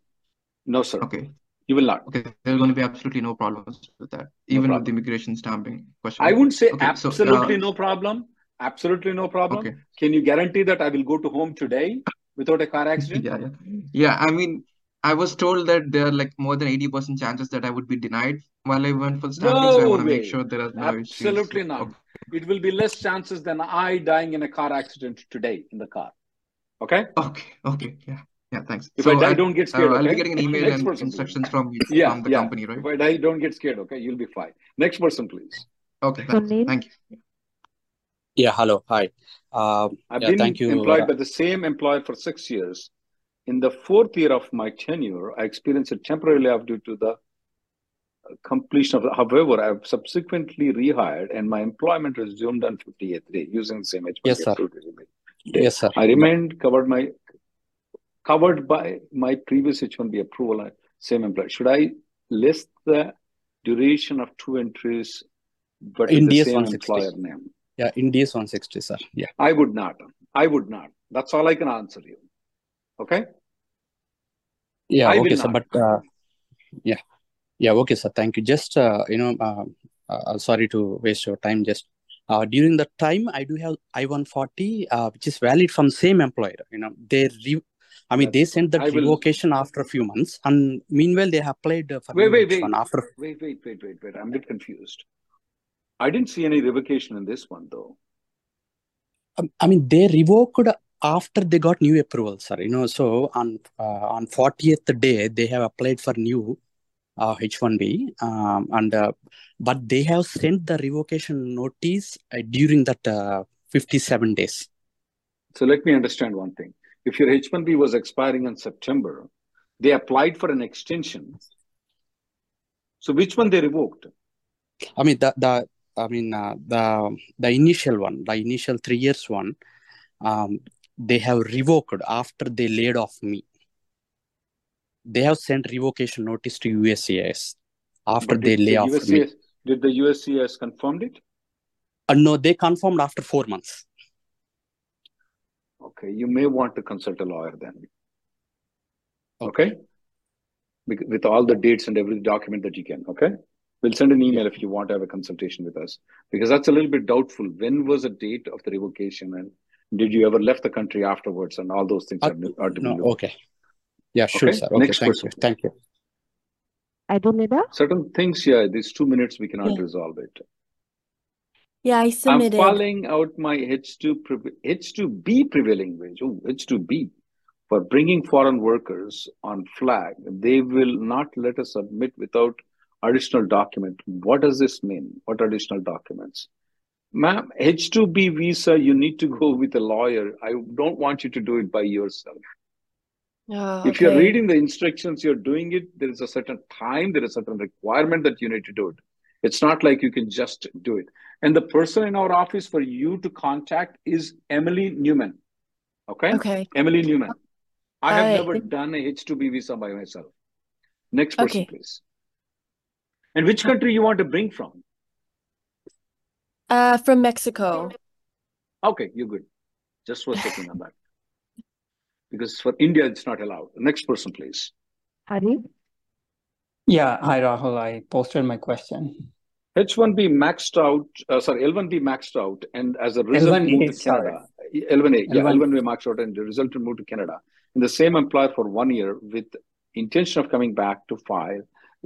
No, 0.67 0.83
sir. 0.83 1.01
Okay. 1.01 1.31
You 1.67 1.77
will 1.77 1.85
not. 1.85 2.07
Okay. 2.09 2.25
There's 2.45 2.59
going 2.59 2.69
to 2.69 2.75
be 2.75 2.83
absolutely 2.83 3.21
no 3.23 3.35
problems 3.35 3.91
with 3.99 4.11
that, 4.11 4.21
No 4.21 4.29
even 4.49 4.73
with 4.73 4.85
the 4.85 4.91
immigration 4.91 5.35
stamping 5.35 5.87
question. 6.03 6.25
I 6.25 6.33
wouldn't 6.33 6.55
say 6.55 6.71
Okay. 6.71 6.85
So, 6.95 7.09
absolutely 7.09 7.55
uh, 7.55 7.59
no 7.59 7.73
problem. 7.73 8.27
Absolutely 8.61 9.13
no 9.13 9.29
problem. 9.29 9.61
okay. 9.61 9.75
Can 9.99 10.13
you 10.13 10.23
guarantee 10.23 10.63
that 10.65 10.81
I 10.81 10.89
will 10.89 11.03
go 11.03 11.19
to 11.19 11.29
home 11.29 11.55
today 11.55 12.01
without 12.37 12.61
a 12.61 12.67
car 12.67 12.89
accident? 12.89 13.25
Yeah, 13.25 13.39
yeah. 13.39 13.81
Yeah, 13.93 14.17
I 14.19 14.31
mean, 14.31 14.65
I 15.05 15.15
was 15.15 15.37
told 15.37 15.67
that 15.69 15.93
there 15.93 16.07
are 16.07 16.13
like 16.13 16.33
more 16.39 16.57
than 16.57 16.69
80% 16.69 17.19
chances 17.21 17.49
that 17.51 17.65
I 17.65 17.71
would 17.71 17.87
be 17.87 17.97
denied 17.97 18.41
while 18.65 18.85
I 18.85 18.93
went 18.93 19.21
for 19.21 19.33
stamping, 19.33 19.63
so 19.63 19.79
I 19.79 19.83
No 19.85 19.91
want 19.91 20.01
to 20.01 20.05
make 20.07 20.23
way. 20.23 20.29
sure 20.29 20.45
there 20.45 20.61
are 20.61 20.73
no 20.75 20.95
issues. 20.99 21.11
Absolutely 21.13 21.63
not. 21.63 21.83
Okay. 21.83 21.95
It 22.33 22.47
will 22.47 22.59
be 22.59 22.71
less 22.73 22.97
chances 22.99 23.43
than 23.43 23.61
I 23.61 23.99
dying 23.99 24.35
in 24.35 24.43
a 24.43 24.49
car 24.49 24.73
accident 24.73 25.25
today 25.31 25.65
in 25.71 25.79
the 25.79 25.87
car. 25.87 26.13
Okay? 26.83 27.07
Okay, 27.17 27.45
okay, 27.65 27.97
yeah, 28.07 28.19
yeah, 28.53 28.61
thanks. 28.67 28.91
If 28.97 29.05
So 29.05 29.13
I 29.13 29.21
die, 29.21 29.31
I, 29.31 29.35
don't 29.35 29.53
get 29.55 29.69
uh, 29.69 29.71
scared, 29.71 29.93
I'll 29.93 30.03
be 30.03 30.15
getting 30.15 30.33
an 30.33 30.41
email 30.41 30.73
and 30.73 30.85
person, 30.85 31.07
please. 31.07 31.19
instructions 31.19 31.49
from 31.49 31.73
you, 31.73 31.81
Yeah, 31.91 32.11
from 32.11 32.23
the 32.25 32.31
yeah. 32.31 32.39
company, 32.41 32.67
right? 32.67 32.79
If 32.79 32.87
I 32.87 32.97
die, 32.97 33.17
don't 33.19 33.39
get 33.39 33.55
scared, 33.55 33.79
okay? 33.81 33.99
You'll 33.99 34.17
be 34.17 34.27
fine. 34.27 34.53
Next 34.77 34.99
person, 34.99 35.29
please. 35.29 35.67
Okay, 36.03 36.25
thanks. 36.27 36.49
Thank 36.67 36.85
you. 37.11 37.19
Yeah, 38.39 38.53
hello, 38.53 38.85
hi. 38.89 39.11
Um, 39.53 39.99
I've 40.09 40.23
yeah, 40.23 40.31
been 40.31 40.55
employed 40.71 41.03
uh, 41.03 41.07
by 41.07 41.15
the 41.15 41.25
same 41.25 41.65
employer 41.65 42.03
for 42.05 42.15
six 42.15 42.49
years. 42.49 42.89
In 43.49 43.59
the 43.59 43.73
fourth 43.73 44.17
year 44.17 44.33
of 44.33 44.49
my 44.53 44.71
tenure, 44.71 45.37
I 45.37 45.43
experienced 45.43 45.91
a 45.91 45.97
temporary 45.97 46.39
layoff 46.41 46.65
due 46.65 46.79
to 46.79 46.97
the 46.97 47.17
completion 48.45 48.99
of. 48.99 49.07
However, 49.17 49.61
I've 49.61 49.85
subsequently 49.85 50.73
rehired, 50.73 51.37
and 51.37 51.51
my 51.51 51.63
employment 51.63 52.17
resumed 52.17 52.63
on 52.63 52.79
58th 52.79 53.33
day 53.33 53.49
using 53.51 53.79
the 53.81 53.85
same 53.85 54.05
H1B 54.05 54.15
Yes, 54.25 54.45
sir. 54.45 54.53
approved 54.53 54.77
resume. 54.77 54.95
Day. 55.53 55.63
Yes, 55.65 55.79
sir. 55.79 55.91
I 55.97 56.05
remained 56.05 56.61
covered 56.61 56.89
my 56.89 57.09
covered 58.25 58.69
by 58.69 59.01
my 59.11 59.35
previous 59.49 59.81
H1B 59.81 60.21
approval. 60.21 60.61
uh, 60.61 60.71
Same 61.01 61.25
employer. 61.25 61.49
Should 61.49 61.67
I 61.67 61.91
list 62.31 62.69
the 62.87 63.15
duration 63.65 64.21
of 64.21 64.29
two 64.37 64.59
entries, 64.59 65.25
but 65.81 66.09
In 66.13 66.27
the 66.27 66.45
same 66.45 66.55
160. 66.55 66.93
employer 66.93 67.13
name? 67.17 67.51
Yeah, 67.79 67.91
in 67.97 68.11
DS 68.11 68.35
160, 68.35 68.81
sir. 68.81 68.97
Yeah. 69.15 69.27
I 69.39 69.53
would 69.53 69.73
not. 69.73 69.97
I 70.35 70.47
would 70.47 70.69
not. 70.69 70.91
That's 71.11 71.33
all 71.33 71.47
I 71.47 71.55
can 71.55 71.69
answer 71.69 72.01
you. 72.05 72.17
Okay. 73.01 73.25
Yeah, 74.89 75.11
I 75.11 75.19
okay, 75.19 75.37
sir. 75.37 75.49
not. 75.49 75.65
But 75.71 75.81
uh, 75.81 76.01
yeah, 76.83 77.01
yeah, 77.59 77.73
okay, 77.73 77.95
sir. 77.95 78.11
Thank 78.15 78.37
you. 78.37 78.43
Just 78.43 78.77
uh, 78.77 79.05
you 79.09 79.19
know, 79.19 79.37
uh, 79.41 79.65
uh, 80.09 80.39
sorry 80.39 80.67
to 80.69 80.99
waste 81.03 81.27
your 81.27 81.37
time. 81.37 81.63
Just 81.65 81.87
uh, 82.29 82.45
during 82.45 82.77
the 82.77 82.89
time, 82.99 83.29
I 83.33 83.45
do 83.45 83.55
have 83.57 83.77
I-140, 83.95 84.87
uh, 84.91 85.11
which 85.11 85.27
is 85.29 85.39
valid 85.39 85.71
from 85.71 85.89
same 85.89 86.21
employer. 86.21 86.65
You 86.73 86.79
know, 86.79 86.91
they 87.09 87.29
re 87.45 87.63
I 88.11 88.17
mean, 88.17 88.31
they 88.33 88.45
sent 88.45 88.71
that 88.73 88.81
I 88.81 88.91
will. 88.91 89.03
revocation 89.03 89.53
after 89.53 89.81
a 89.83 89.85
few 89.85 90.03
months, 90.03 90.41
and 90.45 90.81
meanwhile, 90.89 91.31
they 91.31 91.41
have 91.41 91.57
applied 91.61 91.93
for 92.05 92.15
Wait, 92.15 92.31
wait, 92.31 92.49
H1 92.49 92.63
wait, 92.63 92.75
after. 92.75 93.11
wait, 93.19 93.43
wait, 93.43 93.61
wait, 93.65 93.83
wait, 93.83 94.03
wait. 94.03 94.17
I'm 94.17 94.29
a 94.29 94.33
bit 94.33 94.47
confused. 94.47 95.05
I 96.01 96.11
didn't 96.11 96.31
see 96.31 96.45
any 96.45 96.61
revocation 96.61 97.17
in 97.17 97.25
this 97.25 97.49
one, 97.49 97.69
though. 97.71 97.97
Um, 99.37 99.51
I 99.61 99.67
mean, 99.67 99.89
they 99.89 100.09
revoked 100.09 100.69
after 101.03 101.43
they 101.43 101.59
got 101.59 101.81
new 101.81 101.99
approval, 102.01 102.39
sir. 102.39 102.61
You 102.61 102.69
know, 102.69 102.87
so 102.87 103.31
on 103.35 103.61
uh, 103.79 104.07
on 104.17 104.27
40th 104.27 105.01
day, 105.01 105.29
they 105.29 105.47
have 105.47 105.63
applied 105.63 106.01
for 106.01 106.15
new 106.17 106.59
uh, 107.17 107.35
H1B, 107.37 108.23
um, 108.23 108.69
and 108.73 108.95
uh, 108.95 109.13
but 109.59 109.89
they 109.89 110.03
have 110.05 110.25
sent 110.27 110.67
the 110.67 110.79
revocation 110.79 111.55
notice 111.55 112.17
uh, 112.33 112.39
during 112.49 112.85
that 112.85 113.07
uh, 113.07 113.45
57 113.71 114.35
days. 114.35 114.69
So 115.57 115.67
let 115.67 115.85
me 115.85 115.95
understand 115.95 116.37
one 116.37 116.53
thing. 116.53 116.75
If 117.05 117.19
your 117.19 117.29
H1B 117.29 117.77
was 117.77 117.95
expiring 117.95 118.47
in 118.47 118.57
September, 118.57 119.29
they 119.81 119.93
applied 119.93 120.39
for 120.39 120.51
an 120.51 120.63
extension. 120.63 121.39
So 123.01 123.13
which 123.13 123.37
one 123.37 123.51
they 123.51 123.61
revoked? 123.61 124.07
I 124.97 125.03
mean, 125.03 125.19
the 125.19 125.35
the 125.37 125.67
I 125.99 126.09
mean 126.09 126.33
uh, 126.33 126.55
the 126.67 127.17
the 127.39 127.51
initial 127.51 127.99
one, 127.99 128.25
the 128.25 128.35
initial 128.35 128.79
three 128.79 128.97
years 128.97 129.29
one, 129.29 129.57
um, 130.21 130.61
they 130.97 131.19
have 131.19 131.39
revoked 131.39 132.03
after 132.09 132.47
they 132.47 132.69
laid 132.69 132.97
off 132.97 133.17
me. 133.23 133.45
They 135.05 135.23
have 135.23 135.39
sent 135.39 135.71
revocation 135.71 136.25
notice 136.25 136.59
to 136.61 136.69
USCIS 136.69 137.55
after 138.07 138.37
they 138.37 138.57
lay 138.57 138.73
the 138.73 138.79
off 138.79 139.09
me. 139.09 139.27
Did 139.67 139.83
the 139.83 139.89
USCIS 139.89 140.59
confirmed 140.59 141.03
it? 141.03 141.19
Uh, 142.09 142.15
no, 142.15 142.37
they 142.37 142.55
confirmed 142.55 143.01
after 143.01 143.23
four 143.23 143.45
months. 143.47 143.85
Okay, 145.83 146.11
you 146.11 146.27
may 146.27 146.47
want 146.47 146.75
to 146.77 146.83
consult 146.83 147.21
a 147.21 147.25
lawyer 147.25 147.55
then. 147.61 147.75
Okay? 149.41 149.73
Bec- 150.87 151.07
With 151.07 151.25
all 151.25 151.45
the 151.45 151.55
dates 151.55 151.89
and 151.89 151.99
every 151.99 152.21
document 152.21 152.63
that 152.65 152.77
you 152.77 152.85
can. 152.85 153.05
Okay? 153.09 153.33
We'll 153.83 153.93
send 153.93 154.11
an 154.13 154.23
email 154.23 154.47
if 154.47 154.61
you 154.61 154.69
want 154.69 154.89
to 154.89 154.95
have 154.95 155.03
a 155.03 155.07
consultation 155.07 155.65
with 155.65 155.77
us 155.77 155.99
because 156.33 156.49
that's 156.49 156.69
a 156.69 156.73
little 156.73 156.91
bit 156.91 157.07
doubtful. 157.07 157.47
When 157.47 157.87
was 157.87 158.03
the 158.03 158.11
date 158.11 158.49
of 158.53 158.61
the 158.65 158.73
revocation 158.73 159.33
and 159.35 159.51
did 159.99 160.13
you 160.13 160.27
ever 160.27 160.41
left 160.41 160.65
the 160.65 160.71
country 160.71 161.05
afterwards 161.05 161.59
and 161.59 161.71
all 161.71 161.87
those 161.87 162.07
things 162.07 162.21
Uh, 162.23 162.31
are, 162.59 162.65
are 162.67 162.71
to 162.71 162.81
be 162.81 162.89
no, 162.89 162.95
looked. 162.97 163.09
okay. 163.25 163.35
Yeah, 164.15 164.27
sure, 164.27 164.49
Okay? 164.49 164.59
sir. 164.59 164.67
Okay, 164.67 164.79
Next 164.79 164.99
thank 164.99 165.11
person. 165.11 165.31
you. 165.35 165.41
Thank 165.41 165.63
you. 165.63 165.71
Adolida? 167.11 167.63
Certain 167.73 168.11
things, 168.11 168.47
yeah, 168.47 168.67
these 168.71 168.93
two 168.93 169.07
minutes 169.07 169.39
we 169.39 169.49
cannot 169.49 169.73
Yeah. 169.77 169.83
resolve 169.83 170.19
it. 170.19 170.39
Yeah, 171.85 171.99
I 172.01 172.05
I'm 172.05 172.11
submitted. 172.11 172.57
filing 172.57 173.07
out 173.07 173.39
my 173.39 173.57
H2 173.57 174.25
pre- 174.25 174.51
H2B 174.65 175.51
prevailing 175.51 175.99
wage. 175.99 176.19
Oh, 176.23 176.41
H2B 176.47 177.11
for 177.69 177.81
bringing 177.81 178.25
foreign 178.27 178.61
workers 178.61 179.29
on 179.43 179.65
flag. 179.79 180.17
They 180.19 180.61
will 180.61 180.99
not 180.99 181.29
let 181.37 181.59
us 181.59 181.73
submit 181.75 182.13
without 182.19 182.59
additional 183.03 183.47
document. 183.47 184.01
What 184.07 184.41
does 184.41 184.59
this 184.59 184.83
mean? 184.83 185.21
What 185.25 185.41
additional 185.41 185.81
documents? 185.81 186.49
Ma'am, 187.13 187.49
H2B 187.61 188.37
visa, 188.37 188.79
you 188.79 188.93
need 188.93 189.19
to 189.21 189.29
go 189.29 189.55
with 189.55 189.75
a 189.75 189.81
lawyer. 189.81 190.33
I 190.43 190.53
don't 190.75 190.99
want 190.99 191.25
you 191.25 191.31
to 191.31 191.41
do 191.41 191.57
it 191.57 191.73
by 191.73 191.83
yourself. 191.83 192.37
Oh, 193.51 193.83
If 193.87 194.01
you're 194.01 194.17
reading 194.17 194.47
the 194.47 194.55
instructions, 194.55 195.25
you're 195.25 195.35
doing 195.35 195.73
it, 195.73 195.99
there 195.99 196.11
is 196.11 196.21
a 196.21 196.29
certain 196.29 196.59
time, 196.71 197.13
there 197.13 197.25
is 197.25 197.31
a 197.31 197.41
certain 197.41 197.57
requirement 197.57 198.25
that 198.25 198.43
you 198.43 198.49
need 198.51 198.65
to 198.67 198.73
do 198.73 198.91
it. 198.91 198.97
It's 199.43 199.63
not 199.63 199.83
like 199.83 200.03
you 200.03 200.13
can 200.13 200.29
just 200.29 200.67
do 200.83 200.99
it. 200.99 201.07
And 201.41 201.57
the 201.57 201.63
person 201.63 202.07
in 202.07 202.15
our 202.15 202.31
office 202.31 202.67
for 202.67 202.81
you 202.81 203.19
to 203.19 203.31
contact 203.31 203.97
is 204.05 204.35
Emily 204.51 204.91
Neumann. 204.91 205.39
Okay? 206.11 206.35
Okay. 206.35 206.69
Emily 206.75 207.03
Neumann. 207.03 207.31
I 208.03 208.13
have 208.13 208.27
I 208.27 208.37
never 208.37 208.59
done 208.59 208.95
a 208.95 209.13
H2B 209.13 209.53
visa 209.53 209.77
by 209.77 209.93
myself. 209.93 210.27
Next 211.11 211.37
person, 211.37 211.63
okay. 211.63 211.67
please. 211.67 212.03
And 213.35 213.47
which 213.47 213.63
country 213.63 213.93
you 213.93 214.03
want 214.03 214.19
to 214.19 214.25
bring 214.25 214.51
from? 214.51 214.83
Uh, 216.69 216.99
from 216.99 217.23
Mexico. 217.23 217.91
Okay, 218.85 219.11
you're 219.15 219.27
good. 219.27 219.45
Just 220.07 220.27
was 220.27 220.41
checking 220.43 220.71
on 220.71 220.79
that. 220.79 220.93
Because 222.31 222.61
for 222.61 222.75
India, 222.79 223.07
it's 223.07 223.27
not 223.27 223.41
allowed. 223.41 223.69
Next 223.77 224.07
person, 224.07 224.33
please. 224.33 224.73
Hari? 225.27 225.59
Yeah, 226.87 227.19
hi 227.21 227.41
Rahul. 227.41 227.77
I 227.77 228.03
posted 228.11 228.45
my 228.45 228.57
question. 228.57 229.33
H1B 229.77 230.31
maxed 230.31 230.77
out, 230.83 231.07
uh, 231.29 231.39
sorry, 231.41 231.63
L1B 231.63 232.01
maxed 232.01 232.35
out, 232.35 232.65
and 232.75 232.97
as 233.01 233.17
a 233.17 233.23
result, 233.23 233.63
L1A, 233.63 233.79
moved 233.79 233.93
to 233.93 233.99
sorry. 233.99 234.33
Canada. 234.33 234.47
L1A, 234.91 235.27
yeah, 235.29 235.43
L1. 235.43 235.59
L1A 235.59 235.81
maxed 235.83 236.11
out, 236.11 236.19
and 236.19 236.35
the 236.35 236.43
result 236.43 236.73
to 236.73 236.79
move 236.79 236.97
to 236.97 237.05
Canada. 237.05 237.39
And 237.75 237.85
the 237.85 237.89
same 237.89 238.17
employer 238.17 238.53
for 238.55 238.69
one 238.69 238.91
year 238.91 239.17
with 239.21 239.45
intention 239.95 240.45
of 240.45 240.51
coming 240.51 240.75
back 240.75 241.07
to 241.09 241.17
file, 241.29 241.61